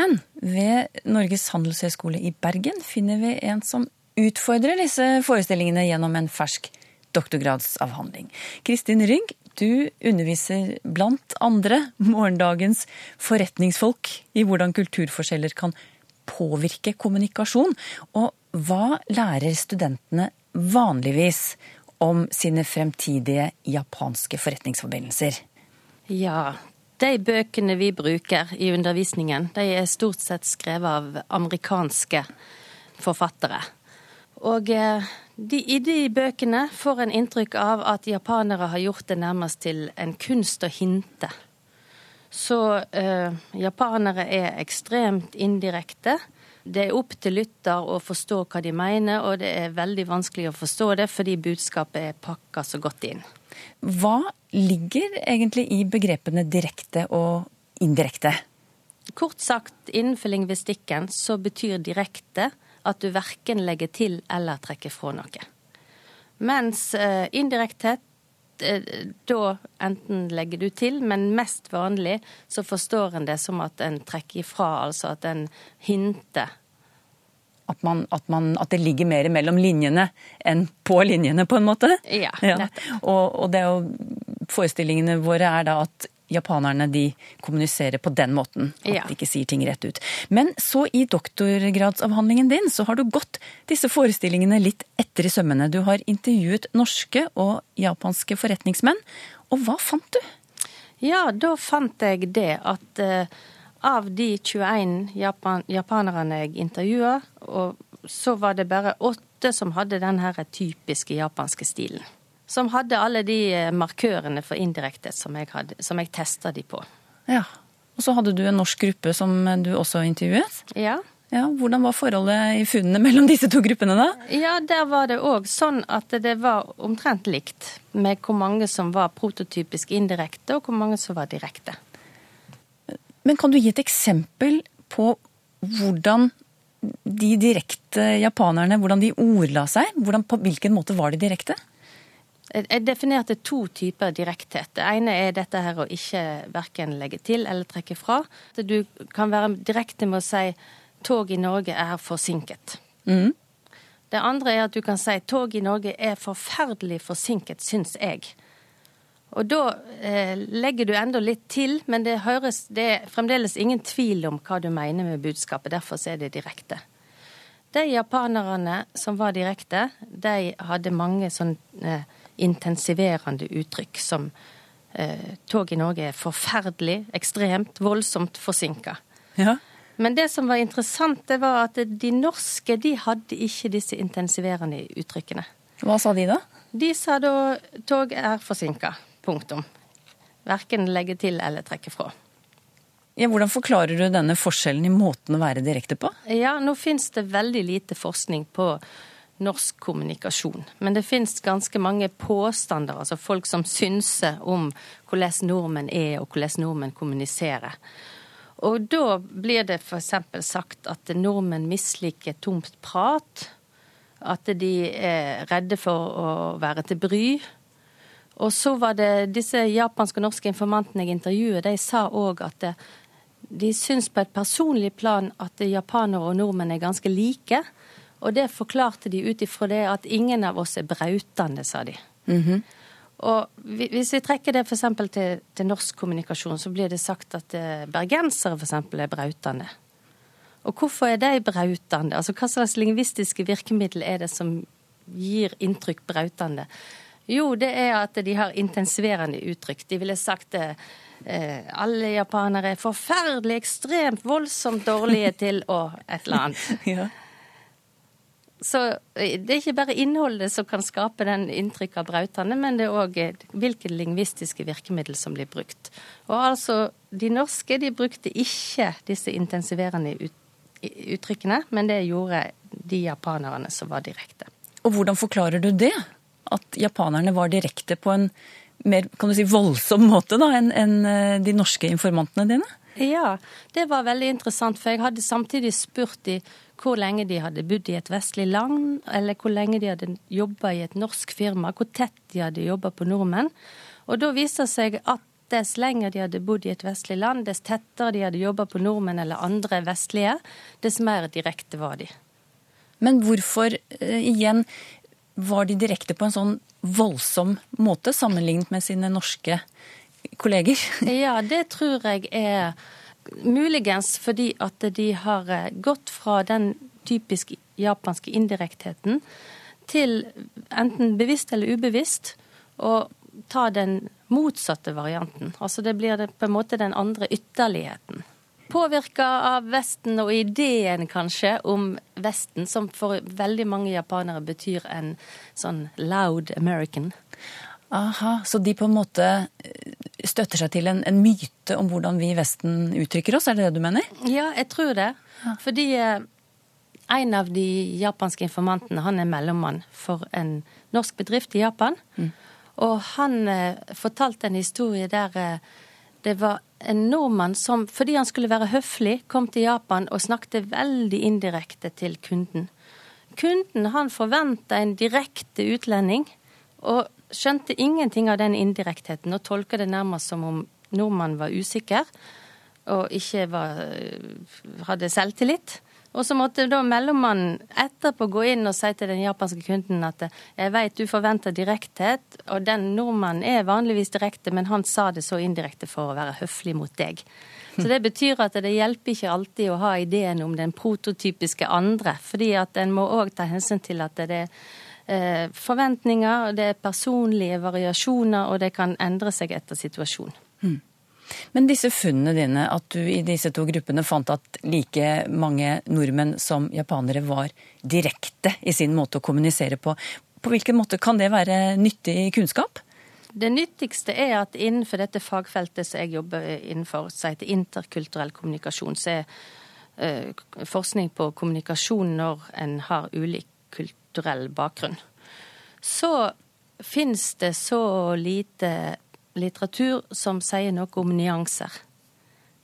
Men 0.00 0.20
ved 0.40 1.02
Norges 1.04 1.50
handelshøyskole 1.52 2.20
i 2.24 2.32
Bergen 2.32 2.80
finner 2.84 3.20
vi 3.20 3.34
en 3.44 3.60
som 3.66 3.84
utfordrer 4.20 4.80
disse 4.80 5.06
forestillingene 5.26 5.84
gjennom 5.88 6.16
en 6.16 6.30
fersk 6.32 6.70
doktorgradsavhandling. 7.16 8.30
Kristin 8.66 9.02
Rygg, 9.06 9.34
du 9.60 9.90
underviser 10.06 10.76
blant 10.86 11.34
andre 11.42 11.82
morgendagens 12.00 12.86
forretningsfolk 13.20 14.12
i 14.38 14.44
hvordan 14.46 14.72
kulturforskjeller 14.76 15.52
kan 15.58 15.74
påvirke 16.30 16.94
kommunikasjon. 16.94 17.74
Og 18.16 18.30
hva 18.56 19.00
lærer 19.10 19.56
studentene 19.58 20.30
vanligvis 20.54 21.56
om 22.00 22.24
sine 22.32 22.64
fremtidige 22.64 23.50
japanske 23.68 24.40
forretningsforbindelser? 24.40 25.42
Ja, 26.10 26.54
de 27.00 27.16
bøkene 27.24 27.76
vi 27.80 27.90
bruker 27.96 28.52
i 28.58 28.70
undervisningen, 28.74 29.50
de 29.56 29.66
er 29.80 29.88
stort 29.88 30.20
sett 30.20 30.44
skrevet 30.48 30.88
av 30.90 31.20
amerikanske 31.40 32.24
forfattere. 33.00 33.60
Og 34.48 34.70
eh, 34.72 35.04
de, 35.36 35.60
I 35.60 35.78
de 35.84 36.08
bøkene 36.12 36.66
får 36.72 37.04
en 37.04 37.14
inntrykk 37.20 37.56
av 37.60 37.84
at 37.88 38.08
japanere 38.08 38.70
har 38.72 38.84
gjort 38.84 39.08
det 39.08 39.18
nærmest 39.20 39.62
til 39.64 39.88
en 40.00 40.14
kunst 40.20 40.64
å 40.64 40.70
hinte. 40.72 41.30
Så 42.30 42.60
eh, 42.92 43.32
japanere 43.58 44.28
er 44.28 44.52
ekstremt 44.60 45.34
indirekte. 45.34 46.18
Det 46.62 46.86
er 46.86 46.96
opp 46.96 47.16
til 47.18 47.38
lytter 47.40 47.80
å 47.80 47.98
forstå 48.04 48.44
hva 48.44 48.60
de 48.62 48.72
mener, 48.76 49.24
og 49.24 49.40
det 49.42 49.50
er 49.64 49.76
veldig 49.76 50.06
vanskelig 50.08 50.50
å 50.50 50.56
forstå 50.56 50.94
det 51.00 51.08
fordi 51.10 51.36
budskapet 51.40 52.10
er 52.12 52.24
pakka 52.28 52.64
så 52.64 52.80
godt 52.80 53.08
inn. 53.08 53.24
Hva 53.80 54.18
ligger 54.54 55.18
egentlig 55.22 55.66
i 55.72 55.84
begrepene 55.88 56.44
direkte 56.48 57.06
og 57.14 57.48
indirekte? 57.80 58.34
Kort 59.14 59.40
sagt, 59.40 59.74
innenfor 59.88 60.30
lingvistikken 60.30 61.08
så 61.10 61.38
betyr 61.40 61.80
direkte 61.82 62.50
at 62.86 63.00
du 63.00 63.10
verken 63.12 63.64
legger 63.66 63.90
til 63.92 64.20
eller 64.30 64.60
trekker 64.62 64.92
fra 64.92 65.14
noe. 65.16 65.48
Mens 66.40 66.94
eh, 66.94 67.26
indirekthet, 67.36 68.00
eh, 68.64 68.86
da 69.28 69.56
enten 69.82 70.28
legger 70.32 70.62
du 70.62 70.70
til, 70.70 71.02
men 71.04 71.30
mest 71.36 71.68
vanlig 71.72 72.20
så 72.48 72.64
forstår 72.64 73.18
en 73.18 73.28
det 73.28 73.36
som 73.42 73.60
at 73.64 73.82
en 73.84 74.00
trekker 74.00 74.40
ifra, 74.44 74.86
altså 74.86 75.12
at 75.12 75.26
en 75.28 75.46
hinter. 75.84 76.56
At, 77.70 77.82
man, 77.86 78.04
at, 78.10 78.24
man, 78.32 78.52
at, 78.60 78.70
det 78.72 78.82
ligger 78.82 79.08
mer 79.08 79.28
mellom 79.32 79.58
linjene 79.60 80.10
enn 80.46 80.66
på 80.86 81.00
linjene, 81.06 81.46
på 81.46 81.60
en 81.60 81.68
måte? 81.68 81.92
Ja. 82.10 82.32
ja. 82.42 82.70
Og, 83.00 83.44
og 83.44 83.52
det 83.52 83.62
er 83.62 83.68
jo, 83.70 84.48
forestillingene 84.50 85.20
våre 85.22 85.52
er 85.60 85.68
da 85.70 85.82
at 85.84 86.10
japanerne 86.30 86.86
de 86.86 87.04
kommuniserer 87.42 87.98
på 87.98 88.10
den 88.14 88.34
måten. 88.34 88.72
At 88.84 88.94
ja. 88.94 89.04
de 89.06 89.16
ikke 89.16 89.28
sier 89.28 89.48
ting 89.50 89.64
rett 89.66 89.84
ut. 89.84 89.98
Men 90.30 90.52
så 90.62 90.86
i 90.94 91.04
doktorgradsavhandlingen 91.10 92.50
din 92.52 92.70
så 92.70 92.86
har 92.88 92.98
du 92.98 93.04
gått 93.10 93.40
disse 93.70 93.90
forestillingene 93.90 94.60
litt 94.62 94.86
etter 95.00 95.26
i 95.26 95.32
sømmene. 95.32 95.70
Du 95.72 95.82
har 95.88 96.02
intervjuet 96.10 96.70
norske 96.76 97.26
og 97.34 97.60
japanske 97.80 98.38
forretningsmenn. 98.38 99.00
Og 99.50 99.66
hva 99.66 99.76
fant 99.82 100.06
du? 100.14 100.20
Ja, 101.02 101.30
da 101.32 101.56
fant 101.58 102.02
jeg 102.04 102.30
det 102.36 102.60
at 102.60 103.02
uh, 103.02 103.40
av 103.80 104.10
de 104.12 104.38
21 104.38 105.14
Japan 105.16 105.62
japanerne 105.66 106.44
jeg 106.44 106.56
intervjua, 106.56 107.20
så 108.04 108.34
var 108.36 108.54
det 108.54 108.68
bare 108.68 108.94
åtte 108.98 109.52
som 109.52 109.72
hadde 109.72 110.00
den 110.02 110.18
her 110.20 110.36
typiske 110.52 111.14
japanske 111.16 111.64
stilen 111.64 112.04
som 112.50 112.68
hadde 112.74 112.98
alle 112.98 113.22
de 113.22 113.38
eh, 113.54 113.70
markørene 113.70 114.42
for 114.42 114.58
indirekte 114.58 115.12
som 115.14 115.36
jeg, 115.38 115.48
hadde, 115.52 115.78
som 115.78 116.00
jeg 116.02 116.10
testa 116.10 116.50
de 116.54 116.64
på. 116.66 116.82
Ja, 117.30 117.44
Og 117.94 118.02
så 118.02 118.14
hadde 118.16 118.32
du 118.32 118.42
en 118.48 118.56
norsk 118.58 118.80
gruppe 118.80 119.12
som 119.14 119.44
du 119.62 119.74
også 119.76 120.00
intervjuet? 120.08 120.62
Ja. 120.74 120.96
ja 121.30 121.42
hvordan 121.46 121.84
var 121.84 121.94
forholdet 121.94 122.62
i 122.62 122.64
funnene 122.66 123.02
mellom 123.06 123.28
disse 123.30 123.50
to 123.52 123.62
gruppene, 123.62 123.94
da? 123.98 124.08
Ja, 124.34 124.56
Der 124.64 124.88
var 124.90 125.10
det 125.10 125.20
òg 125.20 125.46
sånn 125.50 125.84
at 125.86 126.10
det 126.10 126.38
var 126.42 126.72
omtrent 126.80 127.30
likt 127.30 127.76
med 127.92 128.18
hvor 128.24 128.38
mange 128.40 128.66
som 128.70 128.90
var 128.96 129.12
prototypisk 129.14 129.92
indirekte, 129.94 130.58
og 130.58 130.66
hvor 130.66 130.78
mange 130.80 130.98
som 130.98 131.18
var 131.20 131.30
direkte. 131.30 131.76
Men 133.28 133.36
kan 133.40 133.52
du 133.52 133.58
gi 133.60 133.72
et 133.72 133.82
eksempel 133.82 134.60
på 134.92 135.12
hvordan 135.60 136.30
de 137.04 137.34
direkte 137.36 138.04
japanerne, 138.22 138.78
hvordan 138.80 139.02
de 139.02 139.12
ordla 139.20 139.66
seg? 139.68 139.90
Hvordan, 140.00 140.24
på 140.24 140.38
hvilken 140.40 140.72
måte 140.72 140.96
var 140.96 141.12
de 141.12 141.20
direkte? 141.20 141.56
Jeg 142.50 142.82
definerte 142.82 143.36
to 143.46 143.66
typer 143.68 144.10
direkthet. 144.14 144.72
Det 144.74 144.82
ene 144.82 145.12
er 145.26 145.34
dette 145.36 145.60
her 145.62 145.78
å 145.78 145.86
ikke 145.86 146.22
verken 146.50 146.96
legge 146.98 147.20
til 147.22 147.44
eller 147.44 147.68
trekke 147.68 147.94
fra. 147.94 148.24
Du 148.56 148.80
kan 149.14 149.30
være 149.30 149.52
direkte 149.68 150.08
med 150.08 150.18
å 150.18 150.24
si 150.24 150.48
tog 151.06 151.30
i 151.30 151.38
Norge 151.40 151.76
er 151.76 152.00
forsinket. 152.00 152.80
Mm. 153.06 153.36
Det 154.10 154.18
andre 154.18 154.56
er 154.56 154.64
at 154.64 154.74
du 154.74 154.80
kan 154.82 154.98
si 154.98 155.14
tog 155.30 155.54
i 155.54 155.62
Norge 155.62 155.94
er 155.94 156.18
forferdelig 156.18 156.98
forsinket, 157.04 157.62
syns 157.62 157.94
jeg. 158.00 158.32
Og 159.38 159.46
da 159.46 159.60
eh, 160.02 160.34
legger 160.36 160.88
du 160.88 160.94
enda 160.98 161.20
litt 161.22 161.44
til, 161.52 161.78
men 161.86 162.02
det, 162.06 162.22
høres, 162.24 162.64
det 162.74 162.86
er 162.96 163.10
fremdeles 163.10 163.54
ingen 163.60 163.82
tvil 163.86 164.26
om 164.26 164.40
hva 164.42 164.58
du 164.62 164.70
mener 164.74 165.06
med 165.06 165.22
budskapet. 165.22 165.70
Derfor 165.74 166.00
er 166.10 166.18
det 166.18 166.32
direkte. 166.34 166.80
De 167.70 167.84
japanerne 167.86 168.84
som 168.98 169.18
var 169.20 169.36
direkte, 169.36 169.88
de 170.02 170.50
hadde 170.58 170.90
mange 170.90 171.30
sånn 171.30 171.54
eh, 171.78 172.02
intensiverende 172.42 173.46
uttrykk 173.60 174.00
som 174.02 174.30
eh, 174.98 175.36
tog 175.46 175.70
i 175.70 175.78
Norge 175.78 176.08
er 176.10 176.16
forferdelig, 176.16 177.04
ekstremt, 177.14 177.78
voldsomt 177.78 178.40
forsinka. 178.42 178.96
Ja. 179.38 179.60
Men 180.00 180.16
det 180.16 180.30
som 180.32 180.50
var 180.50 180.58
interessant, 180.58 181.22
det 181.28 181.38
var 181.42 181.68
at 181.68 181.78
de 181.78 182.10
norske 182.16 182.74
de 182.80 182.96
hadde 182.98 183.38
ikke 183.46 183.70
disse 183.76 183.98
intensiverende 184.00 184.86
uttrykkene. 184.98 185.44
Hva 185.84 186.00
sa 186.00 186.10
de 186.16 186.26
da? 186.32 186.40
De 186.72 186.90
sa 186.96 187.20
da 187.22 187.34
tog 187.86 188.10
er 188.16 188.42
forsinka. 188.42 188.94
Punktum. 189.24 189.64
Verken 190.48 190.88
legge 190.92 191.16
til 191.20 191.40
eller 191.40 191.66
trekke 191.66 191.92
fra. 191.92 192.10
Ja, 193.20 193.28
hvordan 193.28 193.50
forklarer 193.52 193.98
du 193.98 194.06
denne 194.08 194.36
forskjellen 194.38 194.86
i 194.86 194.92
måten 194.92 195.36
å 195.36 195.42
være 195.42 195.64
direkte 195.64 195.98
på? 196.00 196.08
Ja, 196.30 196.54
Nå 196.62 196.72
finnes 196.78 197.10
det 197.12 197.26
veldig 197.28 197.62
lite 197.66 197.98
forskning 197.98 198.46
på 198.56 198.72
norsk 199.40 199.80
kommunikasjon. 199.80 200.64
Men 200.78 200.94
det 200.94 201.02
finnes 201.08 201.40
ganske 201.40 201.80
mange 201.80 202.08
påstander, 202.08 203.00
altså 203.00 203.16
folk 203.20 203.48
som 203.48 203.64
synser 203.64 204.40
om 204.40 204.68
hvordan 205.10 205.48
nordmenn 205.48 205.92
er 205.92 206.20
og 206.20 206.28
hvordan 206.32 206.64
nordmenn 206.64 206.96
kommuniserer. 206.96 207.76
Og 208.60 208.84
da 208.92 209.16
blir 209.18 209.64
det 209.64 209.80
f.eks. 209.80 210.12
sagt 210.44 210.88
at 210.90 211.12
nordmenn 211.16 211.68
misliker 211.68 212.36
tomt 212.44 212.74
prat. 212.84 213.48
At 214.20 214.50
de 214.60 214.74
er 214.92 215.46
redde 215.48 215.78
for 215.80 216.20
å 216.20 216.28
være 216.60 216.84
til 216.88 217.00
bry. 217.00 217.24
Og 218.40 218.52
så 218.56 218.74
var 218.80 218.96
det 218.96 219.34
disse 219.34 219.60
japanske 219.68 220.20
og 220.20 220.28
norske 220.28 220.48
informantene 220.48 221.04
jeg 221.04 221.18
intervjuet, 221.18 221.64
de 221.66 221.76
sa 221.80 222.06
òg 222.08 222.40
at 222.46 222.58
det, 222.64 222.74
de 223.50 223.72
syns 223.74 224.08
på 224.08 224.22
et 224.22 224.32
personlig 224.32 224.92
plan 224.96 225.30
at 225.42 225.60
japanere 225.64 226.30
og 226.30 226.36
nordmenn 226.38 226.72
er 226.72 226.82
ganske 226.82 227.10
like. 227.10 227.60
Og 228.20 228.36
det 228.36 228.50
forklarte 228.52 229.10
de 229.12 229.24
ut 229.26 229.42
ifra 229.42 229.68
det 229.70 229.80
at 229.90 230.06
ingen 230.06 230.44
av 230.46 230.60
oss 230.60 230.76
er 230.78 230.86
brautende, 230.88 231.64
sa 231.64 231.84
de. 231.84 231.96
Mm 232.26 232.42
-hmm. 232.42 232.62
Og 233.18 233.46
hvis 233.56 234.12
vi 234.12 234.20
trekker 234.20 234.52
det 234.52 234.64
f.eks. 234.64 234.84
Til, 235.12 235.40
til 235.54 235.66
norsk 235.66 235.96
kommunikasjon, 235.96 236.58
så 236.58 236.70
blir 236.70 236.88
det 236.88 237.00
sagt 237.00 237.34
at 237.34 237.54
eh, 237.54 237.86
bergensere 237.86 238.56
f.eks. 238.56 238.72
er 238.72 239.06
brautende. 239.06 239.68
Og 240.64 240.74
hvorfor 240.74 241.06
er 241.06 241.16
de 241.16 241.40
brautende? 241.40 242.16
Altså 242.16 242.32
hva 242.32 242.48
slags 242.48 242.76
lingvistiske 242.76 243.46
virkemiddel 243.46 244.02
er 244.02 244.18
det 244.18 244.30
som 244.30 244.66
gir 245.16 245.52
inntrykk 245.60 246.06
brautende? 246.06 246.66
Jo, 247.30 247.54
det 247.54 247.70
er 247.70 247.94
at 248.00 248.18
de 248.24 248.34
har 248.34 248.56
intensiverende 248.58 249.40
uttrykk. 249.52 249.84
De 249.88 249.98
ville 250.00 250.16
sagt 250.18 250.56
eh, 250.56 250.74
alle 251.72 252.14
japanere 252.16 252.74
er 252.74 252.80
forferdelig, 252.80 253.60
ekstremt, 253.60 254.24
voldsomt 254.26 254.86
dårlige 254.86 255.32
til 255.44 255.64
å 255.70 255.90
et 256.06 256.26
eller 256.26 256.46
annet. 256.46 256.70
ja. 256.94 257.08
så 258.64 258.82
eh, 259.14 259.36
det 259.38 259.54
er 259.54 259.62
ikke 259.62 259.76
bare 259.78 259.98
innholdet 260.00 260.52
som 260.52 260.66
kan 260.68 260.82
skape 260.82 261.28
den 261.28 261.48
inntrykk 261.54 262.00
av 262.02 262.10
brautende, 262.10 262.58
men 262.58 262.80
det 262.80 262.88
er 262.88 262.98
òg 263.04 263.20
hvilke 263.52 263.92
lingvistiske 263.92 264.66
virkemidler 264.66 265.18
som 265.18 265.36
blir 265.36 265.50
brukt. 265.50 265.92
Og 266.28 266.38
altså, 266.38 266.80
de 267.10 267.30
norske 267.30 267.78
de 267.78 267.94
brukte 267.94 268.32
ikke 268.34 268.92
disse 269.06 269.30
intensiverende 269.30 270.16
ut, 270.18 270.36
uttrykkene, 270.82 271.62
men 271.70 271.90
det 271.90 272.06
gjorde 272.08 272.48
de 272.70 273.04
japanerne 273.04 273.70
som 273.70 273.90
var 273.92 274.02
direkte. 274.06 274.48
Og 274.82 274.94
hvordan 274.94 275.18
forklarer 275.18 275.60
du 275.60 275.70
det? 275.76 275.92
At 276.48 276.78
japanerne 276.80 277.34
var 277.36 277.52
direkte 277.52 277.96
på 278.00 278.14
en 278.14 278.30
mer 278.88 279.10
kan 279.20 279.28
du 279.28 279.36
si, 279.36 279.44
voldsom 279.44 280.06
måte 280.08 280.38
da, 280.40 280.46
enn 280.56 280.70
en 280.72 281.42
de 281.44 281.52
norske 281.52 281.90
informantene 281.92 282.46
dine? 282.48 282.68
Ja, 282.96 283.36
det 283.76 283.84
var 283.90 284.06
veldig 284.06 284.30
interessant, 284.34 284.78
for 284.80 284.94
jeg 284.94 285.02
hadde 285.02 285.22
samtidig 285.24 285.74
spurt 285.76 286.18
de 286.24 286.38
hvor 286.80 286.96
lenge 286.96 287.26
de 287.28 287.42
hadde 287.44 287.64
bodd 287.68 287.90
i 287.92 287.98
et 287.98 288.08
vestlig 288.08 288.46
land, 288.48 289.02
eller 289.12 289.36
hvor 289.36 289.52
lenge 289.52 289.82
de 289.82 289.90
hadde 289.92 290.14
jobba 290.32 290.72
i 290.72 290.80
et 290.86 290.96
norsk 290.96 291.32
firma, 291.36 291.74
hvor 291.76 291.90
tett 291.92 292.16
de 292.32 292.40
hadde 292.40 292.64
jobba 292.64 292.90
på 292.90 293.04
nordmenn. 293.08 293.50
Og 294.08 294.20
da 294.22 294.32
viste 294.36 294.64
det 294.64 294.72
seg 294.72 294.96
at 295.04 295.26
dess 295.52 295.74
lenger 295.80 296.14
de 296.14 296.22
hadde 296.24 296.42
bodd 296.46 296.66
i 296.66 296.72
et 296.72 296.84
vestlig 296.86 297.18
land, 297.20 297.44
dess 297.44 297.60
tettere 297.66 298.14
de 298.16 298.24
hadde 298.24 298.40
jobba 298.40 298.66
på 298.70 298.80
nordmenn 298.80 299.20
eller 299.22 299.44
andre 299.44 299.82
vestlige, 299.86 300.38
dess 300.80 301.00
mer 301.04 301.28
direkte 301.28 301.80
var 301.80 302.00
de. 302.00 302.08
Men 303.00 303.22
hvorfor, 303.24 303.76
igjen, 304.00 304.64
var 305.40 305.68
de 305.68 305.76
direkte 305.80 306.16
på 306.16 306.28
en 306.28 306.34
sånn 306.34 306.54
voldsom 306.80 307.56
måte 307.80 308.12
sammenlignet 308.16 308.70
med 308.72 308.84
sine 308.84 309.10
norske 309.12 309.60
kolleger? 310.40 310.80
Ja, 311.24 311.40
det 311.42 311.68
tror 311.76 312.04
jeg 312.04 312.28
er 312.32 312.74
muligens 313.44 314.16
fordi 314.20 314.52
at 314.60 314.84
de 314.96 315.12
har 315.12 315.50
gått 315.84 316.10
fra 316.10 316.40
den 316.46 316.72
typisk 317.08 317.54
japanske 317.80 318.32
indirektheten 318.36 319.20
til 319.90 320.24
enten 320.70 321.16
bevisst 321.18 321.52
eller 321.52 321.74
ubevisst 321.74 322.34
å 322.76 323.08
ta 323.50 323.68
den 323.70 324.08
motsatte 324.30 324.92
varianten. 324.94 325.54
Altså 325.58 325.82
det 325.82 325.96
blir 325.98 326.26
på 326.26 326.46
en 326.46 326.54
måte 326.54 326.78
den 326.78 326.94
andre 326.94 327.26
ytterligheten. 327.30 328.22
Påvirka 328.70 329.26
av 329.56 329.70
Vesten 329.72 330.20
og 330.22 330.32
ideen 330.34 331.08
kanskje 331.10 331.56
om 331.68 331.92
Vesten, 332.20 332.68
som 332.70 332.88
for 332.94 333.18
veldig 333.24 333.66
mange 333.68 333.90
japanere 333.92 334.42
betyr 334.44 334.86
en 334.90 335.14
sånn 335.58 335.88
loud 335.98 336.52
American. 336.56 337.10
Aha, 337.90 338.40
Så 338.44 338.58
de 338.62 338.74
på 338.78 338.86
en 338.86 338.94
måte 338.94 339.26
støtter 340.22 340.60
seg 340.60 340.70
til 340.76 340.86
en, 340.86 341.00
en, 341.08 341.22
myte 341.22 341.74
om 341.74 341.88
hvordan 341.90 342.20
vi 342.20 342.30
i 342.30 342.36
Vesten 342.38 342.92
uttrykker 342.94 343.34
oss, 343.34 343.48
er 343.50 343.58
det 343.58 343.66
det 343.66 343.80
du 343.80 343.82
mener? 343.82 344.06
Ja, 344.30 344.52
jeg 344.54 344.68
tror 344.70 344.94
det. 344.94 345.08
Ja. 345.42 345.56
Fordi 345.64 345.86
eh, 345.98 346.20
en 347.10 347.34
av 347.34 347.50
de 347.50 347.66
japanske 347.98 348.46
informantene, 348.46 349.02
han 349.02 349.18
er 349.18 349.26
mellommann 349.26 349.82
for 349.90 350.22
en 350.30 350.60
norsk 350.94 351.18
bedrift 351.18 351.56
i 351.58 351.64
Japan. 351.64 351.98
Mm. 352.14 352.30
Og 352.86 352.96
han 353.16 353.40
eh, 353.50 353.94
fortalte 353.98 354.46
en 354.46 354.60
historie 354.60 355.10
der 355.10 355.34
eh, 355.34 355.72
det 356.24 356.36
var 356.40 356.60
en 356.80 357.06
nordmann 357.10 357.54
som, 357.54 357.86
fordi 357.88 358.16
han 358.16 358.28
skulle 358.28 358.50
være 358.50 358.70
høflig, 358.72 359.20
kom 359.28 359.48
til 359.52 359.66
Japan 359.68 360.08
og 360.12 360.22
snakket 360.24 360.70
veldig 360.72 361.20
indirekte 361.28 361.90
til 361.96 362.16
kunden. 362.24 362.68
Kunden 363.40 363.90
han 363.94 364.10
forventa 364.12 364.80
en 364.80 364.96
direkte 364.98 365.64
utlending, 365.74 366.26
og 366.80 367.08
skjønte 367.30 367.76
ingenting 367.76 368.30
av 368.32 368.40
den 368.40 368.56
indirektheten, 368.56 369.32
og 369.36 369.44
tolka 369.46 369.78
det 369.78 369.90
nærmest 369.90 370.32
som 370.32 370.44
om 370.44 370.62
nordmannen 370.96 371.38
var 371.38 371.52
usikker 371.54 372.08
og 372.90 373.12
ikke 373.14 373.44
var, 373.52 373.78
hadde 374.88 375.10
selvtillit. 375.12 375.76
Og 376.12 376.26
så 376.26 376.34
måtte 376.34 376.66
da 376.66 376.80
mellommannen 376.82 377.60
etterpå 377.78 378.26
gå 378.34 378.42
inn 378.52 378.66
og 378.66 378.74
si 378.74 378.90
til 378.98 379.12
den 379.12 379.22
japanske 379.22 379.62
kunden 379.62 380.02
at 380.06 380.24
jeg 380.26 380.72
vet 380.74 380.96
du 380.98 381.04
forventer 381.06 381.54
direkthet, 381.54 382.40
og 382.50 382.66
den 382.66 382.88
nordmannen 382.96 383.46
er 383.46 383.68
vanligvis 383.68 384.10
direkte, 384.16 384.50
men 384.50 384.66
han 384.66 384.82
sa 384.84 385.10
det 385.14 385.22
så 385.22 385.38
indirekte 385.38 385.86
for 385.90 386.10
å 386.10 386.18
være 386.18 386.40
høflig 386.40 386.74
mot 386.78 386.92
deg. 386.98 387.22
Så 387.76 387.86
det 387.86 388.00
betyr 388.02 388.42
at 388.42 388.58
det 388.58 388.74
hjelper 388.74 389.14
ikke 389.14 389.30
alltid 389.30 389.70
å 389.70 389.78
ha 389.84 389.94
ideen 390.02 390.42
om 390.42 390.58
den 390.58 390.74
prototypiske 390.74 391.70
andre, 391.70 392.16
fordi 392.18 392.52
at 392.58 392.80
en 392.82 392.92
må 392.96 393.06
òg 393.20 393.30
ta 393.36 393.46
hensyn 393.48 393.80
til 393.84 394.02
at 394.02 394.18
det 394.18 394.42
er 394.42 394.52
eh, 395.06 395.46
forventninger, 395.54 396.50
det 396.58 396.70
er 396.72 396.84
personlige 396.90 397.62
variasjoner, 397.62 398.50
og 398.50 398.58
det 398.64 398.74
kan 398.74 398.98
endre 398.98 399.30
seg 399.34 399.54
etter 399.54 399.78
situasjonen. 399.78 400.46
Men 401.52 401.68
disse 401.68 401.90
funnene 401.94 402.34
dine, 402.36 402.66
at 402.70 402.86
du 402.94 403.00
i 403.00 403.20
disse 403.26 403.52
to 403.54 403.64
gruppene 403.68 404.04
fant 404.06 404.32
at 404.32 404.60
like 404.66 405.10
mange 405.30 405.80
nordmenn 405.90 406.36
som 406.42 406.68
japanere 406.74 407.22
var 407.26 407.52
direkte 407.82 408.56
i 408.60 408.74
sin 408.76 408.94
måte 408.96 409.20
å 409.20 409.24
kommunisere 409.24 409.78
på, 409.80 409.94
på 410.40 410.52
hvilken 410.52 410.78
måte 410.78 410.98
kan 411.02 411.20
det 411.20 411.30
være 411.32 411.76
nyttig 411.80 412.32
kunnskap? 412.34 412.82
Det 413.30 413.50
nyttigste 413.52 414.14
er 414.16 414.40
at 414.40 414.56
innenfor 414.58 414.98
dette 414.98 415.22
fagfeltet 415.22 415.86
som 415.86 416.02
jeg 416.02 416.16
jobber 416.16 416.46
innenfor, 416.58 417.10
som 417.14 417.30
heter 417.30 417.52
interkulturell 417.52 418.32
kommunikasjon, 418.34 418.98
så 418.98 419.20
er 419.20 419.28
uh, 420.02 420.64
forskning 420.66 421.12
på 421.14 421.30
kommunikasjon 421.38 422.16
når 422.18 422.48
en 422.58 422.78
har 422.88 423.10
ulik 423.14 423.46
kulturell 423.70 424.48
bakgrunn. 424.50 424.98
Så 425.80 426.10
finnes 426.82 427.34
det 427.38 427.52
så 427.54 428.16
lite 428.16 428.96
litteratur 429.38 430.02
som 430.10 430.40
sier 430.44 430.72
noe 430.74 430.90
om 431.00 431.12
nyanser. 431.14 431.72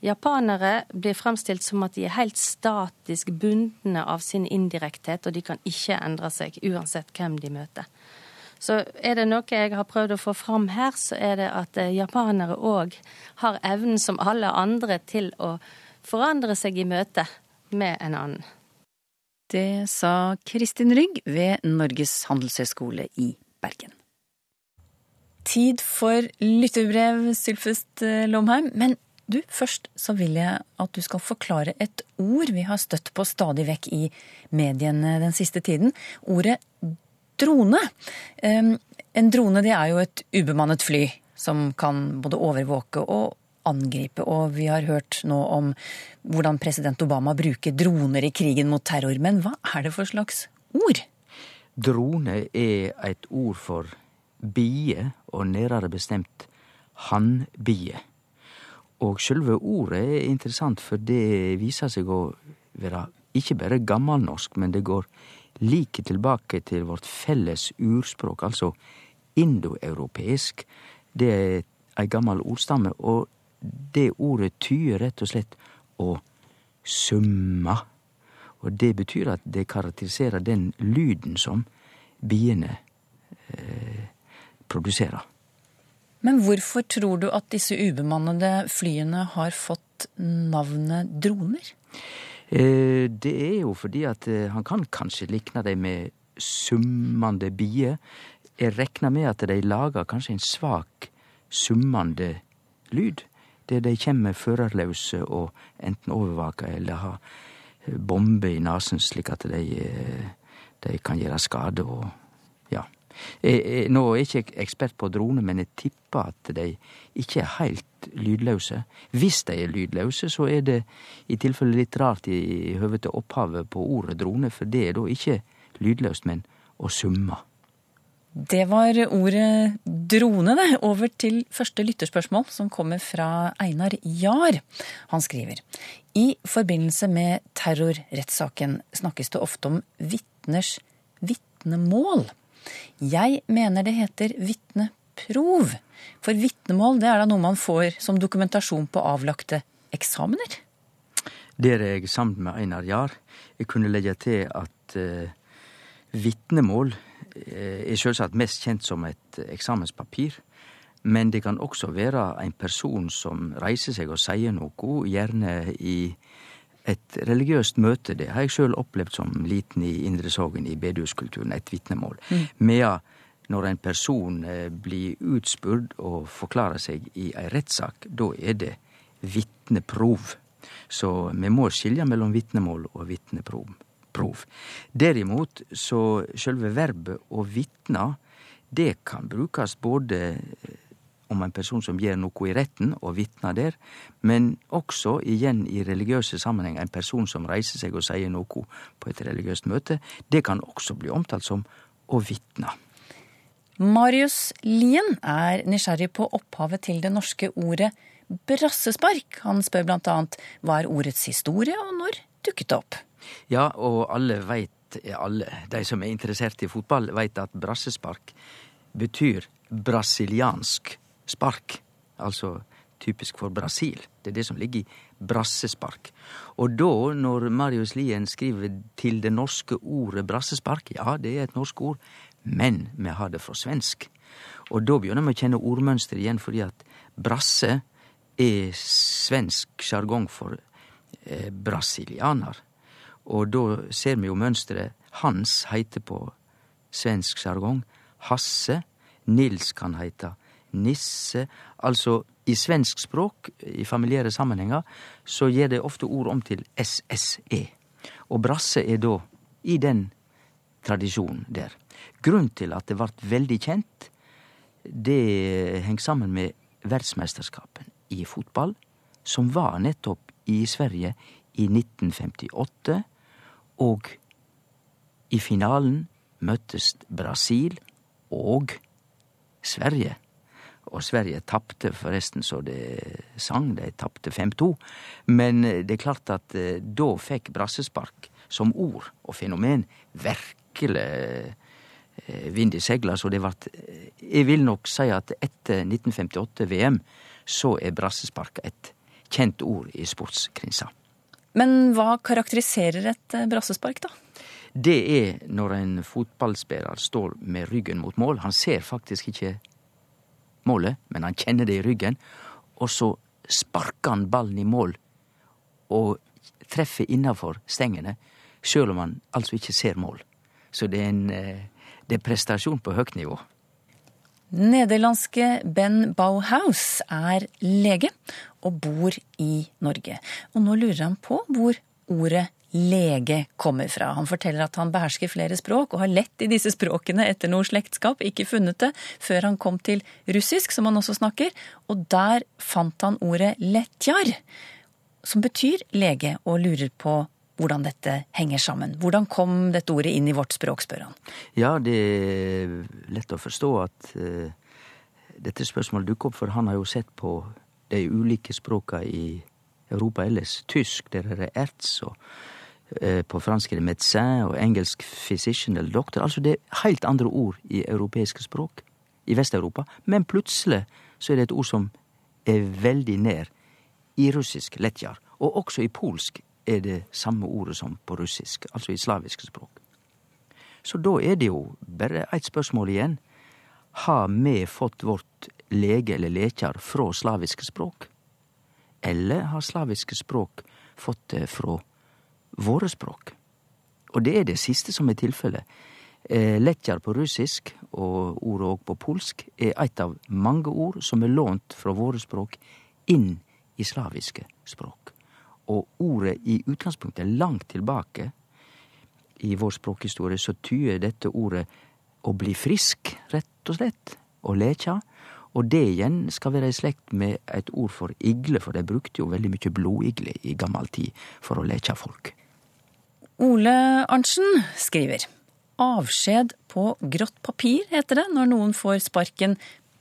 Japanere 0.05 0.85
blir 0.92 1.16
fremstilt 1.16 1.64
som 1.64 1.83
at 1.87 1.96
de 1.96 2.05
er 2.07 2.14
helt 2.18 2.37
statisk 2.37 3.31
bundne 3.33 4.05
av 4.05 4.20
sin 4.22 4.44
indirekthet, 4.46 5.26
og 5.26 5.35
de 5.35 5.42
kan 5.42 5.61
ikke 5.64 5.96
endre 5.96 6.31
seg 6.31 6.59
uansett 6.62 7.11
hvem 7.16 7.38
de 7.40 7.50
møter. 7.55 7.88
Så 8.59 8.83
er 9.05 9.18
det 9.18 9.26
noe 9.29 9.44
jeg 9.50 9.74
har 9.76 9.88
prøvd 9.88 10.14
å 10.14 10.20
få 10.20 10.33
fram 10.37 10.68
her, 10.72 10.94
så 10.96 11.16
er 11.20 11.37
det 11.40 11.48
at 11.52 11.76
eh, 11.81 11.92
japanere 11.96 12.57
òg 12.57 12.96
har 13.42 13.59
evnen 13.64 14.00
som 14.00 14.20
alle 14.20 14.48
andre 14.48 14.98
til 15.05 15.33
å 15.42 15.57
forandre 16.07 16.57
seg 16.57 16.79
i 16.79 16.88
møte 16.88 17.26
med 17.76 17.98
en 18.00 18.16
annen. 18.16 18.46
Det 19.52 19.87
sa 19.90 20.35
Kristin 20.48 20.94
Rygg 20.96 21.20
ved 21.29 21.62
Norges 21.68 22.24
handelshøyskole 22.31 23.07
i 23.22 23.35
Bergen 23.62 23.94
tid 25.46 25.82
for 25.85 26.26
lytterbrev, 26.42 27.30
Sylfest 27.38 28.04
eh, 28.04 28.26
Lomheim. 28.30 28.70
Men 28.74 28.96
du, 29.30 29.40
først 29.50 29.88
så 29.98 30.14
vil 30.18 30.37
jeg 30.38 30.61
at 30.82 30.92
du 30.94 31.02
skal 31.02 31.22
forklare 31.22 31.74
et 31.82 32.02
ord 32.22 32.52
vi 32.54 32.66
har 32.66 32.78
støtt 32.78 33.11
på 33.14 33.26
stadig 33.26 33.66
vekk 33.66 33.88
i 33.94 34.02
mediene 34.54 35.16
den 35.22 35.35
siste 35.35 35.62
tiden. 35.64 35.94
Ordet 36.22 36.61
drone. 37.40 37.80
En 38.42 39.32
drone 39.32 39.62
det 39.66 39.72
er 39.74 39.90
jo 39.90 39.98
et 40.02 40.22
ubemannet 40.37 40.85
fly 40.85 41.09
som 41.37 41.72
kan 41.76 42.20
både 42.22 42.38
overvåke 42.40 43.02
og 43.02 43.35
angripe. 43.66 44.24
Og 44.24 44.54
vi 44.56 44.70
har 44.70 44.87
hørt 44.88 45.20
nå 45.26 45.38
om 45.59 45.74
hvordan 46.26 46.61
president 46.62 47.02
Obama 47.02 47.35
bruker 47.37 47.74
droner 47.76 48.28
i 48.28 48.32
krigen 48.35 48.70
mot 48.72 48.85
terror. 48.85 49.18
Men 49.20 49.42
hva 49.44 49.56
er 49.74 49.87
det 49.87 49.94
for 49.96 50.09
slags 50.09 50.46
ord? 50.76 51.02
Drone 51.76 52.46
er 52.56 52.94
et 53.04 53.28
ord 53.28 53.59
for 53.61 53.90
bie, 54.54 55.12
og 55.32 55.46
nærare 55.50 55.88
bestemt 55.92 56.46
hannbie. 57.09 58.00
Og 59.04 59.20
sjølve 59.20 59.59
ordet 59.61 60.02
er 60.02 60.28
interessant, 60.30 60.80
for 60.80 60.96
det 60.96 61.59
viser 61.61 61.92
seg 61.92 62.09
å 62.09 62.30
være 62.80 63.06
ikke 63.37 63.59
bare 63.61 63.82
gammelnorsk, 63.85 64.56
men 64.56 64.72
det 64.72 64.85
går 64.85 65.04
like 65.61 66.02
tilbake 66.02 66.62
til 66.64 66.87
vårt 66.88 67.06
felles 67.09 67.70
urspråk, 67.78 68.42
altså 68.42 68.72
indoeuropeisk. 69.37 70.64
Det 71.12 71.32
er 71.32 71.64
ei 72.00 72.06
gammel 72.12 72.40
ordstamme, 72.44 72.92
og 72.98 73.28
det 73.94 74.11
ordet 74.18 74.54
tyder 74.61 75.00
rett 75.04 75.22
og 75.22 75.30
slett 75.32 75.56
å 76.00 76.16
summa. 76.85 77.76
Og 78.64 78.72
det 78.72 78.94
betyr 78.96 79.35
at 79.37 79.44
det 79.44 79.68
karakteriserer 79.68 80.44
den 80.44 80.70
lyden 80.80 81.37
som 81.40 81.64
biene 82.20 82.78
eh, 83.52 84.15
produsere. 84.68 85.22
Men 86.26 86.40
hvorfor 86.42 86.83
tror 86.90 87.20
du 87.22 87.29
at 87.31 87.46
disse 87.52 87.76
ubemannede 87.76 88.66
flyene 88.72 89.26
har 89.37 89.55
fått 89.55 90.09
navnet 90.18 91.12
droner? 91.22 91.74
Eh, 92.48 93.07
det 93.11 93.35
er 93.35 93.61
jo 93.61 93.74
fordi 93.74 94.05
at 94.09 94.26
eh, 94.31 94.48
han 94.50 94.64
kan 94.64 94.87
kanskje 94.90 95.31
likne 95.31 95.62
dem 95.66 95.85
med 95.87 96.11
summende 96.38 97.50
bier. 97.50 97.96
Jeg 98.59 98.79
regner 98.79 99.11
med 99.11 99.31
at 99.31 99.46
de 99.48 99.61
lager 99.62 100.05
kanskje 100.09 100.37
en 100.37 100.42
svak 100.42 101.11
summende 101.50 102.40
lyd. 102.90 103.26
Der 103.68 103.81
de 103.81 103.96
kommer 103.98 104.33
førerløse 104.33 105.24
og 105.24 105.50
enten 105.83 106.12
overvaker 106.12 106.66
eller 106.66 106.94
har 106.94 107.18
bombe 107.87 108.50
i 108.55 108.62
nesen, 108.62 109.00
slik 109.02 109.31
at 109.31 109.42
de, 109.50 109.88
de 110.87 110.98
kan 110.98 111.18
gjøre 111.18 111.38
skade 111.38 111.83
og 111.83 112.07
nå 113.92 114.02
er 114.12 114.22
jeg 114.22 114.46
ikke 114.46 114.61
ekspert 114.64 114.96
på 114.98 115.11
droner, 115.12 115.44
men 115.44 115.62
jeg 115.62 115.72
tipper 115.76 116.33
at 116.33 116.52
de 116.57 116.68
ikke 117.18 117.42
er 117.42 117.52
helt 117.59 118.11
lydløse. 118.12 118.83
Hvis 119.16 119.42
de 119.48 119.59
er 119.64 119.72
lydløse, 119.72 120.31
så 120.33 120.48
er 120.50 120.62
det 120.66 120.79
i 121.29 121.38
tilfelle 121.40 121.76
litt 121.79 121.98
rart 122.00 122.29
i 122.31 122.76
høve 122.81 123.00
til 123.02 123.14
opphavet 123.16 123.70
på 123.72 123.83
ordet 123.98 124.18
drone, 124.20 124.50
for 124.50 124.68
det 124.68 124.88
er 124.88 124.96
da 124.98 125.07
ikke 125.11 125.40
lydløst, 125.83 126.26
men 126.29 126.44
å 126.79 126.90
summe. 126.92 127.38
Det 128.37 128.66
var 128.68 128.98
ordet 129.16 129.79
drone, 129.87 130.52
det. 130.59 130.66
Over 130.85 131.09
til 131.09 131.38
første 131.48 131.85
lytterspørsmål, 131.87 132.44
som 132.52 132.68
kommer 132.68 133.00
fra 133.00 133.55
Einar 133.64 133.96
Jahr. 134.05 134.59
Han 135.09 135.24
skriver 135.24 135.62
i 136.16 136.35
forbindelse 136.44 137.09
med 137.09 137.46
terrorrettssaken 137.57 138.83
snakkes 138.92 139.33
det 139.33 139.40
ofte 139.40 139.72
om 139.72 139.79
vitners 139.96 140.74
vitnemål. 141.24 142.26
Jeg 143.00 143.42
mener 143.46 143.87
det 143.87 143.96
heter 143.96 144.37
vitneprov. 144.38 145.74
For 146.24 146.37
vitnemål 146.37 147.00
det 147.02 147.11
er 147.11 147.22
da 147.22 147.29
noe 147.31 147.42
man 147.42 147.59
får 147.59 147.98
som 148.02 148.20
dokumentasjon 148.20 148.88
på 148.92 149.02
avlagte 149.02 149.62
eksamener? 149.94 150.61
Der 151.57 151.81
er 151.81 151.96
jeg 151.96 152.11
sammen 152.12 152.48
med 152.48 152.61
Einar 152.61 152.85
Jahr. 152.85 153.14
Jeg 153.59 153.68
kunne 153.70 153.88
legge 153.88 154.12
til 154.20 154.44
at 154.44 154.96
uh, 155.00 155.29
vitnemål 156.12 156.92
Eh, 157.44 157.92
er 157.92 157.98
selvsagt 158.00 158.37
mest 158.38 158.64
kjent 158.64 158.85
som 158.85 159.05
et 159.05 159.40
eksamenspapir. 159.48 160.38
Men 161.07 161.31
det 161.31 161.42
kan 161.44 161.61
også 161.61 161.92
være 161.94 162.35
en 162.42 162.52
person 162.52 163.11
som 163.11 163.52
reiser 163.62 163.94
seg 163.94 164.11
og 164.11 164.18
sier 164.18 164.55
noe, 164.57 164.94
gjerne 165.07 165.74
i 165.79 166.16
et 166.87 167.18
religiøst 167.27 167.81
møte. 167.83 168.14
Det 168.14 168.31
har 168.33 168.46
jeg 168.46 168.55
sjøl 168.57 168.77
opplevd 168.79 169.14
som 169.18 169.33
liten 169.46 169.85
i 169.87 170.07
Indre 170.07 170.31
Sogn, 170.31 170.66
i 170.66 170.77
bedehuskulturen, 170.81 171.53
et 171.53 171.72
vitnemål. 171.72 172.18
Mm. 172.31 172.44
Medan 172.59 173.05
når 173.53 173.68
en 173.68 173.79
person 173.79 174.44
eh, 174.44 174.68
blir 174.70 175.20
utspurt 175.22 175.94
og 176.03 176.27
forklarer 176.31 176.83
seg 176.83 177.07
i 177.14 177.31
ei 177.38 177.46
rettssak, 177.53 178.09
da 178.09 178.33
er 178.38 178.59
det 178.59 178.72
vitneprov. 179.22 180.35
Så 180.90 181.11
vi 181.31 181.51
må 181.53 181.68
skilje 181.70 182.07
mellom 182.09 182.35
vitnemål 182.35 182.88
og 182.92 183.05
vitneprov. 183.11 183.68
Derimot 184.96 185.62
så 185.77 186.25
sjølve 186.33 186.72
verbet 186.75 187.27
å 187.29 187.44
vitne, 187.44 188.14
det 188.66 189.05
kan 189.07 189.29
brukes 189.31 189.77
både 189.79 190.20
eh, 190.35 190.86
om 191.32 191.42
en 191.42 191.54
person 191.54 191.82
som 191.82 191.98
gjør 192.00 192.18
noe 192.20 192.48
i 192.48 192.54
retten 192.56 192.94
og 193.00 193.16
vitner 193.18 193.56
der, 193.56 193.76
men 194.22 194.54
også 194.74 195.18
igjen 195.26 195.64
i 195.66 195.82
religiøse 195.86 196.38
sammenheng 196.42 196.78
en 196.80 196.92
person 196.92 197.26
som 197.30 197.48
reiser 197.48 197.82
seg 197.82 197.96
og 197.96 198.04
sier 198.06 198.30
noe 198.32 198.46
på 198.46 199.10
et 199.10 199.22
religiøst 199.26 199.68
møte. 199.70 199.98
Det 200.30 200.44
kan 200.46 200.62
også 200.62 200.96
bli 200.98 201.10
omtalt 201.12 201.46
som 201.46 201.64
å 202.06 202.20
vitne. 202.22 202.70
Marius 203.76 204.54
Lien 204.64 205.18
er 205.20 205.66
nysgjerrig 205.68 206.08
på 206.16 206.28
opphavet 206.32 206.86
til 206.86 207.02
det 207.04 207.10
norske 207.12 207.50
ordet 207.60 207.90
brassespark. 208.48 209.42
Han 209.44 209.60
spør 209.64 209.84
blant 209.90 210.08
annet 210.08 210.38
hva 210.64 210.80
er 210.80 210.88
ordets 210.90 211.26
historie, 211.28 211.76
og 211.76 211.92
når 211.98 212.22
dukket 212.46 212.70
det 212.70 212.78
opp? 212.78 212.96
Ja, 213.52 213.68
og 213.74 214.06
alle 214.14 214.38
veit, 214.46 215.00
alle 215.12 215.50
de 215.70 215.82
som 215.84 216.02
er 216.02 216.14
interessert 216.14 216.62
i 216.64 216.70
fotball, 216.70 217.10
veit 217.14 217.38
at 217.42 217.52
brassespark 217.52 218.32
betyr 218.96 219.44
brasiliansk 219.68 220.96
spark. 221.26 221.80
Altså 222.18 222.60
typisk 223.00 223.38
for 223.38 223.52
Brasil. 223.52 224.00
Det 224.24 224.30
er 224.30 224.38
det 224.38 224.46
som 224.46 224.56
ligger 224.56 224.80
i 224.80 225.24
brassespark. 225.28 226.10
Og 226.56 226.76
da, 226.78 226.92
når 227.14 227.48
Marius 227.50 227.94
Lien 227.96 228.26
skriver 228.26 228.80
til 228.96 229.20
det 229.22 229.32
norske 229.32 229.76
ordet 229.82 230.26
brassespark, 230.26 230.94
ja, 230.96 231.16
det 231.20 231.36
er 231.36 231.44
et 231.44 231.56
norsk 231.56 231.80
ord, 231.80 231.98
men 232.42 232.88
vi 232.96 233.08
har 233.08 233.28
det 233.28 233.42
fra 233.42 233.54
svensk. 233.54 234.08
Og 234.70 234.86
da 234.86 234.98
begynner 234.98 235.24
vi 235.26 235.34
å 235.34 235.40
kjenne 235.40 235.60
ordmønsteret 235.60 236.22
igjen, 236.22 236.40
fordi 236.42 236.64
at 236.66 236.86
brasse 237.16 237.80
er 238.36 238.72
svensk 238.76 239.82
sjargong 239.82 240.28
for 240.30 240.56
eh, 241.24 241.50
brasilianer. 241.50 242.58
Og 243.26 243.50
da 243.50 243.64
ser 243.90 244.20
vi 244.20 244.30
jo 244.30 244.38
mønsteret. 244.38 244.94
Hans 245.22 245.64
heiter 245.70 246.02
på 246.04 246.20
svensk 246.92 247.40
sjargong 247.40 247.80
Hasse. 248.28 248.82
Nils 249.26 249.72
kan 249.74 249.96
heita 249.98 250.36
Nisse. 250.72 251.46
Altså, 251.79 252.22
i 252.46 252.55
svensk 252.55 252.98
språk, 252.98 253.50
i 253.66 253.85
familiære 253.85 254.31
sammenhenger, 254.31 254.83
så 255.24 255.48
gir 255.50 255.68
det 255.68 255.83
ofte 255.83 256.07
ord 256.07 256.31
om 256.31 256.42
til 256.42 256.64
SSE. 256.79 257.62
Og 258.31 258.42
brasse 258.42 258.83
er 258.83 259.00
da 259.02 259.18
i 259.64 259.79
den 259.83 260.07
tradisjonen 260.87 261.46
der. 261.48 261.74
Grunnen 262.22 262.50
til 262.55 262.72
at 262.72 262.87
det 262.88 262.98
vart 262.98 263.22
veldig 263.22 263.59
kjent, 263.61 264.11
det 264.87 265.83
henger 265.83 266.02
sammen 266.02 266.31
med 266.33 266.55
verdensmesterskapen 266.87 267.90
i 268.14 268.24
fotball, 268.24 268.76
som 269.26 269.50
var 269.55 269.81
nettopp 269.83 270.31
i 270.46 270.62
Sverige 270.70 271.14
i 271.59 271.66
1958 271.66 273.00
og 273.83 274.12
i 275.35 275.38
finalen 275.42 276.05
møttes 276.38 276.94
Brasil 277.11 277.79
og 278.31 278.76
Sverige. 279.62 280.14
Og 280.94 281.03
Sverige 281.03 281.42
tapte 281.49 281.90
forresten 281.96 282.44
så 282.46 282.61
det 282.64 283.01
sang, 283.37 283.72
de 283.79 283.90
tapte 283.99 284.31
5-2. 284.31 284.72
Men 285.35 285.62
det 285.62 285.96
er 285.96 286.03
klart 286.03 286.31
at 286.35 286.57
eh, 286.57 286.79
da 286.81 287.12
fikk 287.20 287.51
brassespark 287.55 288.31
som 288.49 288.72
ord 288.79 289.09
og 289.27 289.35
fenomen 289.35 289.85
virkelig 290.14 291.07
eh, 291.07 292.51
vind 292.55 292.75
i 292.75 292.83
segla, 292.83 293.16
så 293.16 293.31
det 293.33 293.42
vart 293.42 293.68
eh, 293.72 294.12
Jeg 294.22 294.46
vil 294.49 294.64
nok 294.64 294.88
si 294.90 295.09
at 295.12 295.35
etter 295.40 295.85
1958-VM 295.85 297.01
så 297.46 297.77
er 297.83 297.94
brassespark 297.94 298.62
et 298.66 298.92
kjent 299.31 299.62
ord 299.62 299.90
i 299.94 300.07
sportskrinsa. 300.07 300.88
Men 301.57 301.92
hva 301.96 302.16
karakteriserer 302.25 303.12
et 303.12 303.37
eh, 303.37 303.49
brassespark, 303.51 304.03
da? 304.05 304.12
Det 304.77 304.99
er 305.09 305.38
når 305.49 305.72
en 305.79 305.92
fotballspiller 306.05 307.01
står 307.01 307.38
med 307.40 307.70
ryggen 307.70 308.03
mot 308.03 308.16
mål. 308.20 308.42
Han 308.44 308.53
ser 308.53 308.85
faktisk 308.85 309.31
ikke 309.33 309.55
målet, 310.66 311.00
men 311.09 311.26
han 311.26 311.37
kjenner 311.38 311.68
det 311.68 311.81
i 311.81 311.85
ryggen. 311.87 312.18
Og 312.83 312.90
så 312.92 313.12
sparker 313.48 314.12
han 314.12 314.29
ballen 314.31 314.59
i 314.59 314.66
mål 314.66 314.96
og 315.94 316.16
treffer 316.70 317.07
innafor 317.12 317.61
stengene, 317.70 318.16
sjøl 318.66 318.90
om 318.90 318.98
han 318.98 319.12
altså 319.38 319.55
ikke 319.57 319.74
ser 319.76 319.98
mål. 320.00 320.18
Så 320.74 320.88
det 320.90 321.05
er 321.05 321.12
en 321.12 321.31
eh, 321.31 321.64
det 322.07 322.20
er 322.20 322.26
prestasjon 322.26 322.81
på 322.83 322.94
høyt 322.96 323.14
nivå. 323.18 323.37
Nederlandske 324.57 325.46
Ben 325.64 326.12
Bauhaus 326.14 327.00
er 327.11 327.48
lege 327.64 328.12
og 328.62 328.79
bor 328.85 329.16
i 329.42 329.66
Norge. 329.83 330.20
Og 330.55 330.62
nå 330.62 330.76
lurer 330.79 331.02
han 331.02 331.16
på 331.18 331.40
hvor 331.50 331.79
ordet 332.07 332.46
lege 332.76 333.44
kommer 333.56 333.88
fra. 333.92 334.12
Han 334.16 334.28
forteller 334.28 334.66
at 334.66 334.76
han 334.80 334.92
behersker 334.94 335.30
flere 335.32 335.56
språk 335.58 335.94
og 335.94 336.02
har 336.04 336.12
lett 336.12 336.44
i 336.44 336.50
disse 336.50 336.72
språkene 336.74 337.26
etter 337.26 337.50
noe 337.52 337.66
slektskap, 337.66 338.22
ikke 338.22 338.46
funnet 338.48 338.78
det 338.82 338.92
før 338.96 339.50
han 339.50 339.60
kom 339.60 339.80
til 339.80 340.02
russisk, 340.36 340.74
som 340.74 340.88
han 340.88 341.00
også 341.00 341.16
snakker, 341.20 341.54
og 341.90 342.06
der 342.12 342.46
fant 342.62 343.06
han 343.06 343.18
ordet 343.24 343.54
letjar, 343.62 344.34
som 345.26 345.42
betyr 345.42 345.82
lege, 345.96 346.36
og 346.44 346.60
lurer 346.62 346.92
på 346.92 347.24
hvordan 347.56 347.86
dette 347.86 348.18
henger 348.36 348.60
sammen. 348.60 348.94
Hvordan 349.00 349.26
kom 349.32 349.70
dette 349.72 349.94
ordet 349.94 350.12
inn 350.12 350.28
i 350.28 350.34
vårt 350.36 350.52
språk, 350.52 350.84
spør 350.84 351.06
han. 351.08 351.14
Ja, 351.56 351.76
det 351.80 351.96
er 351.96 352.74
lett 353.16 353.32
å 353.32 353.40
forstå 353.40 353.70
at 353.80 354.10
uh, 354.20 354.50
dette 355.40 355.64
spørsmålet 355.64 356.10
dukker 356.10 356.30
opp, 356.30 356.36
for 356.36 356.52
han 356.52 356.68
har 356.68 356.76
jo 356.76 356.84
sett 356.88 357.08
på 357.16 357.38
de 357.92 358.02
ulike 358.10 358.52
språka 358.56 359.00
i 359.04 359.40
Europa 359.92 360.26
ellers. 360.26 360.60
Tysk, 360.68 361.08
der 361.14 361.30
er 361.32 361.46
det 361.46 361.50
erts, 361.56 362.00
og 362.04 362.16
på 363.29 363.40
fransk 363.42 363.72
er 363.72 363.81
det 363.81 363.87
médecin, 363.87 364.44
og 364.46 364.57
engelsk 364.62 365.03
physician 365.03 365.77
eller 365.77 365.90
doktor. 365.90 366.22
Altså 366.22 366.40
det 366.40 366.53
er 366.53 366.83
helt 366.85 367.05
andre 367.05 367.27
ord 367.27 367.57
i 367.64 367.85
europeiske 367.88 368.42
språk 368.42 368.83
i 369.27 369.35
Vest-Europa, 369.37 369.83
men 370.05 370.25
plutselig 370.25 370.85
så 371.18 371.33
er 371.33 371.37
det 371.37 371.49
et 371.49 371.53
ord 371.53 371.66
som 371.66 371.90
er 372.46 372.62
veldig 372.83 373.16
nær 373.20 373.51
i 374.16 374.31
russisk, 374.33 374.79
letjar, 374.81 375.18
og 375.38 375.57
også 375.57 375.83
i 375.83 375.88
polsk 375.88 376.40
er 376.66 376.81
det 376.81 377.03
samme 377.12 377.46
ordet 377.46 377.77
som 377.77 377.99
på 378.07 378.16
russisk, 378.16 378.66
altså 378.72 378.92
i 378.92 378.96
slaviske 378.96 379.46
språk. 379.46 379.70
Så 380.83 380.99
da 381.03 381.18
er 381.18 381.35
det 381.35 381.51
jo 381.51 381.75
bare 381.99 382.27
ett 382.33 382.46
spørsmål 382.46 382.88
igjen. 382.88 383.18
Har 384.07 384.29
vi 384.29 384.66
fått 384.66 385.03
vårt 385.03 385.49
lege 385.70 386.14
eller 386.14 386.31
lekjar 386.31 386.79
fra 386.79 387.11
slaviske 387.12 387.66
språk? 387.66 388.07
Eller 389.03 389.51
har 389.51 389.61
slaviske 389.61 390.14
språk 390.14 390.62
fått 390.96 391.29
det 391.35 391.46
fra 391.51 391.81
våre 392.56 392.88
språk? 392.88 393.34
Og 394.14 394.24
det 394.24 394.36
er 394.38 394.46
det 394.48 394.58
siste 394.58 394.92
som 394.92 395.08
er 395.08 395.18
tilfellet. 395.18 395.64
Eh, 396.30 396.60
Letjar 396.60 396.98
på 396.98 397.14
russisk, 397.14 397.74
og 397.92 398.42
ordet 398.42 398.68
òg 398.68 398.84
på 398.86 398.94
polsk, 398.94 399.48
er 399.58 399.76
eit 399.76 400.00
av 400.00 400.16
mange 400.28 400.70
ord 400.70 401.02
som 401.04 401.22
er 401.22 401.34
lånt 401.34 401.76
fra 401.76 401.94
våre 401.94 402.18
språk 402.18 402.56
inn 403.12 403.36
i 403.76 403.84
slaviske 403.84 404.46
språk 404.64 405.16
og 405.66 405.86
ordet 405.98 406.36
i 406.44 406.60
utgangspunktet 406.66 407.26
langt 407.26 407.68
tilbake 407.68 408.30
i 409.44 409.56
vår 409.56 409.70
språkhistorie, 409.70 410.38
så 410.38 410.54
tyder 410.62 411.02
dette 411.02 411.28
ordet 411.28 411.66
å 412.26 412.32
bli 412.32 412.54
frisk, 412.56 413.12
rett 413.32 413.70
og 413.70 413.78
slett, 413.78 414.16
og 414.46 414.56
lekja. 414.56 414.96
Og 415.56 415.68
det 415.72 415.82
igjen 415.90 416.26
skal 416.32 416.54
være 416.54 416.70
i 416.70 416.76
slekt 416.76 417.12
med 417.12 417.38
et 417.52 417.70
ord 417.72 417.92
for 417.92 418.14
igle, 418.20 418.60
for 418.60 418.76
de 418.76 418.84
brukte 418.86 419.22
jo 419.22 419.30
veldig 419.32 419.52
mye 419.52 419.72
blodigle 419.74 420.34
i 420.44 420.56
gammel 420.58 420.88
tid 420.92 421.12
for 421.44 421.60
å 421.60 421.66
lekja 421.66 421.96
folk. 421.98 422.32
Ole 423.46 423.72
Arntzen 424.11 424.62
skriver 424.80 425.26
avskjed 425.78 426.54
på 426.72 426.87
grått 427.14 427.37
papir, 427.46 427.85
heter 427.92 428.18
det, 428.18 428.24
når 428.35 428.48
noen 428.50 428.72
får 428.74 429.04
sparken 429.04 429.54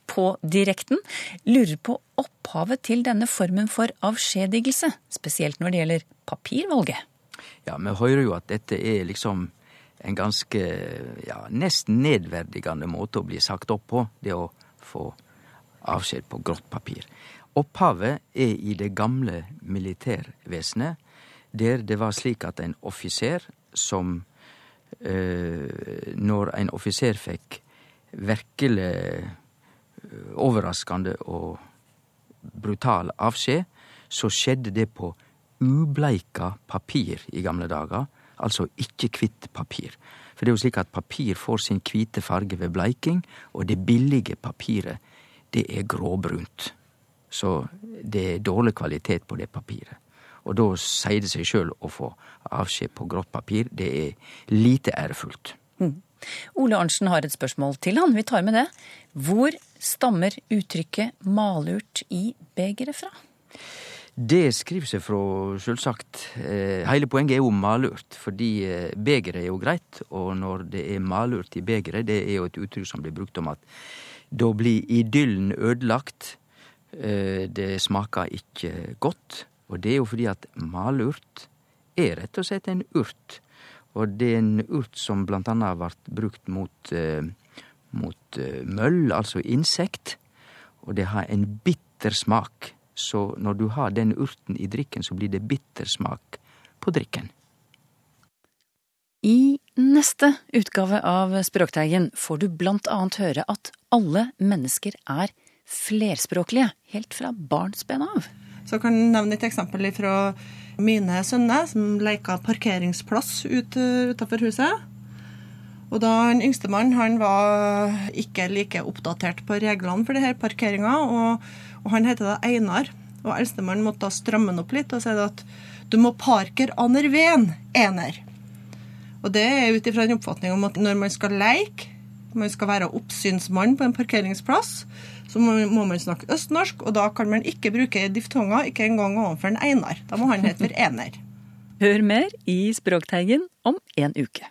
på 0.09 0.31
direkten. 0.41 0.97
Lurer 1.45 1.77
på 1.77 1.99
opphavet 2.21 2.81
til 2.87 3.03
denne 3.05 3.27
formen 3.29 3.69
for 3.69 3.91
avskjedigelse, 4.07 4.89
spesielt 5.13 5.61
når 5.61 5.73
det 5.73 5.81
gjelder 5.81 6.07
papirvalget. 6.31 7.03
Ja, 7.67 7.77
vi 7.77 7.93
hører 7.99 8.23
jo 8.23 8.33
at 8.37 8.47
dette 8.49 8.79
er 8.79 9.05
liksom 9.05 9.49
en 10.05 10.17
ganske 10.17 10.63
ja, 11.27 11.39
nesten 11.49 12.01
nedverdigende 12.01 12.89
måte 12.89 13.21
å 13.21 13.27
bli 13.29 13.41
sagt 13.43 13.73
opp 13.73 13.85
på, 13.91 14.07
det 14.25 14.33
å 14.33 14.47
få 14.81 15.11
avskjed 15.85 16.25
på 16.31 16.41
grått 16.45 16.65
papir. 16.73 17.05
Opphavet 17.55 18.23
er 18.33 18.57
i 18.57 18.73
det 18.79 18.89
gamle 18.97 19.43
militærvesenet, 19.61 20.97
der 21.59 21.83
det 21.83 21.99
var 21.99 22.11
slik 22.15 22.43
at 22.47 22.59
en 22.59 22.75
offiser 22.81 23.43
som 23.73 24.23
eh, 25.01 26.15
Når 26.15 26.53
en 26.55 26.69
offiser 26.73 27.17
fikk 27.19 27.61
virkelig 28.15 28.83
eh, 28.83 29.29
overraskende 30.35 31.15
og 31.25 31.59
brutal 32.41 33.11
avskjed, 33.17 33.65
så 34.09 34.29
skjedde 34.29 34.71
det 34.71 34.89
på 34.93 35.11
ubleika 35.59 36.53
papir 36.67 37.23
i 37.33 37.41
gamle 37.41 37.67
dager, 37.67 38.05
altså 38.37 38.67
ikke 38.77 39.09
hvitt 39.19 39.49
papir. 39.53 39.95
For 40.35 40.45
det 40.45 40.51
er 40.51 40.57
jo 40.57 40.63
slik 40.65 40.79
at 40.79 40.91
papir 40.91 41.35
får 41.39 41.63
sin 41.63 41.81
hvite 41.83 42.21
farge 42.21 42.59
ved 42.59 42.73
bleiking, 42.75 43.23
og 43.53 43.67
det 43.67 43.79
billige 43.85 44.35
papiret, 44.35 44.97
det 45.53 45.65
er 45.69 45.87
gråbrunt. 45.87 46.73
Så 47.29 47.65
det 48.03 48.25
er 48.33 48.43
dårlig 48.43 48.75
kvalitet 48.75 49.23
på 49.27 49.35
det 49.39 49.49
papiret. 49.49 50.04
Og 50.45 50.57
da 50.59 50.67
sier 50.79 51.23
det 51.23 51.31
seg 51.31 51.47
sjøl 51.47 51.71
å 51.81 51.91
få 51.91 52.11
avskjed 52.53 52.93
på 52.97 53.07
grått 53.09 53.31
papir. 53.33 53.69
Det 53.71 53.89
er 53.89 54.33
lite 54.53 54.93
ærefullt. 54.97 55.55
Mm. 55.81 55.97
Ole 56.61 56.77
Arntzen 56.77 57.09
har 57.11 57.25
et 57.25 57.33
spørsmål 57.33 57.77
til 57.83 57.99
han. 58.01 58.15
Vi 58.15 58.25
tar 58.25 58.45
med 58.45 58.57
det. 58.57 58.67
Hvor 59.13 59.55
stammer 59.79 60.37
uttrykket 60.49 61.17
'malurt 61.21 62.03
i 62.09 62.35
begeret' 62.55 62.95
fra? 62.95 63.11
Det 64.15 64.53
skriver 64.55 64.87
seg 64.87 65.01
fra, 65.03 65.17
sjølvsagt. 65.59 66.21
Eh, 66.39 66.87
hele 66.87 67.07
poenget 67.11 67.35
er 67.35 67.41
jo 67.43 67.49
malurt, 67.51 68.15
fordi 68.15 68.63
eh, 68.63 68.93
begeret 68.95 69.41
er 69.41 69.49
jo 69.49 69.59
greit. 69.59 69.99
Og 70.09 70.37
når 70.39 70.63
det 70.71 70.85
er 70.95 71.03
malurt 71.03 71.57
i 71.59 71.61
begeret, 71.61 72.07
det 72.07 72.21
er 72.23 72.37
jo 72.37 72.45
et 72.47 72.57
uttrykk 72.57 72.87
som 72.87 73.03
blir 73.03 73.11
brukt 73.11 73.37
om 73.37 73.51
at 73.51 73.59
da 74.31 74.53
blir 74.55 74.87
idyllen 74.87 75.51
ødelagt. 75.51 76.37
Eh, 76.95 77.51
det 77.51 77.81
smaker 77.83 78.31
ikke 78.31 78.95
godt. 79.03 79.45
Og 79.71 79.81
det 79.81 79.95
er 79.95 80.01
jo 80.01 80.09
fordi 80.09 80.27
at 80.29 80.45
malurt 80.55 81.47
er 81.97 82.19
rett 82.19 82.37
og 82.37 82.47
slett 82.47 82.69
en 82.71 82.83
urt. 82.95 83.39
Og 83.95 84.17
det 84.19 84.33
er 84.33 84.41
en 84.41 84.65
urt 84.67 84.99
som 84.99 85.23
blant 85.27 85.47
annet 85.49 85.79
vært 85.79 86.11
brukt 86.11 86.51
mot, 86.51 86.93
mot 87.95 88.39
møll, 88.67 88.99
altså 89.15 89.41
insekt. 89.41 90.17
Og 90.85 90.97
det 90.99 91.07
har 91.13 91.29
en 91.31 91.47
bitter 91.65 92.13
smak. 92.13 92.73
Så 92.95 93.33
når 93.41 93.57
du 93.59 93.65
har 93.75 93.95
den 93.95 94.13
urten 94.15 94.59
i 94.59 94.67
drikken, 94.71 95.03
så 95.03 95.15
blir 95.15 95.31
det 95.31 95.47
bitter 95.47 95.87
smak 95.89 96.39
på 96.83 96.93
drikken. 96.95 97.31
I 99.25 99.57
neste 99.81 100.35
utgave 100.53 100.99
av 101.01 101.33
Språkteigen 101.47 102.11
får 102.13 102.43
du 102.43 102.47
blant 102.61 102.87
annet 102.93 103.17
høre 103.17 103.45
at 103.49 103.71
alle 103.95 104.29
mennesker 104.37 104.93
er 105.09 105.33
flerspråklige, 105.65 106.69
helt 106.93 107.17
fra 107.17 107.31
barnsben 107.33 108.05
av. 108.05 108.29
Så 108.65 108.79
kan 108.81 108.97
jeg 108.97 109.13
nevne 109.13 109.37
et 109.37 109.45
eksempel 109.45 109.85
fra 109.93 110.33
mine 110.81 111.21
sønner 111.23 111.67
som 111.69 111.99
leka 112.03 112.39
parkeringsplass 112.43 113.45
ut, 113.45 113.77
utenfor 113.77 114.43
huset. 114.43 114.83
Og 115.93 116.01
da 116.03 116.11
han 116.31 116.41
yngstemann 116.43 116.95
han 116.97 117.19
var 117.21 117.93
ikke 118.17 118.49
like 118.51 118.81
oppdatert 118.83 119.43
på 119.47 119.59
reglene 119.61 120.05
for 120.07 120.17
denne 120.17 120.33
parkeringa, 120.39 120.97
og, 121.05 121.49
og, 121.83 121.89
han 121.93 122.09
heter 122.09 122.33
da 122.33 122.37
Einar. 122.43 122.89
Og 123.25 123.33
eldstemann 123.37 123.83
måtte 123.85 124.05
da 124.05 124.13
stramme 124.13 124.51
han 124.51 124.61
opp 124.61 124.73
litt 124.75 124.93
og 124.93 125.01
si 125.01 125.09
at 125.09 125.41
du 125.89 125.97
må 126.01 126.11
parker 126.17 126.73
aner 126.81 127.07
ven 127.13 127.51
ener. 127.77 128.17
Og 129.25 129.31
det 129.33 129.45
er 129.45 129.73
ut 129.73 129.87
ifra 129.89 130.05
en 130.05 130.17
oppfatning 130.17 130.53
om 130.53 130.65
at 130.67 130.77
når 130.77 130.97
man 130.99 131.13
skal 131.13 131.33
leke, 131.39 131.89
man 132.35 132.51
skal 132.51 132.69
være 132.69 132.91
oppsynsmann 132.97 133.77
på 133.79 133.85
en 133.85 133.95
parkeringsplass, 133.95 134.83
så 135.35 135.41
må, 135.43 135.83
man 135.83 135.99
snakke 135.99 136.29
østnorsk, 136.31 136.85
og 136.87 136.93
da 136.95 137.09
kan 137.11 137.27
man 137.27 137.43
ikke 137.43 137.73
bruke 137.75 138.05
diftonger, 138.15 138.69
ikke 138.71 138.85
engang 138.87 139.17
overfor 139.19 139.51
en 139.51 139.59
Einar. 139.59 139.99
Da 140.07 140.15
må 140.15 140.29
han 140.31 140.47
hete 140.47 140.63
for 140.63 140.75
ener. 140.79 141.17
Hør 141.83 142.05
mer 142.07 142.31
i 142.47 142.71
Språkteigen 142.71 143.43
om 143.67 143.75
en 143.99 144.15
uke. 144.15 144.47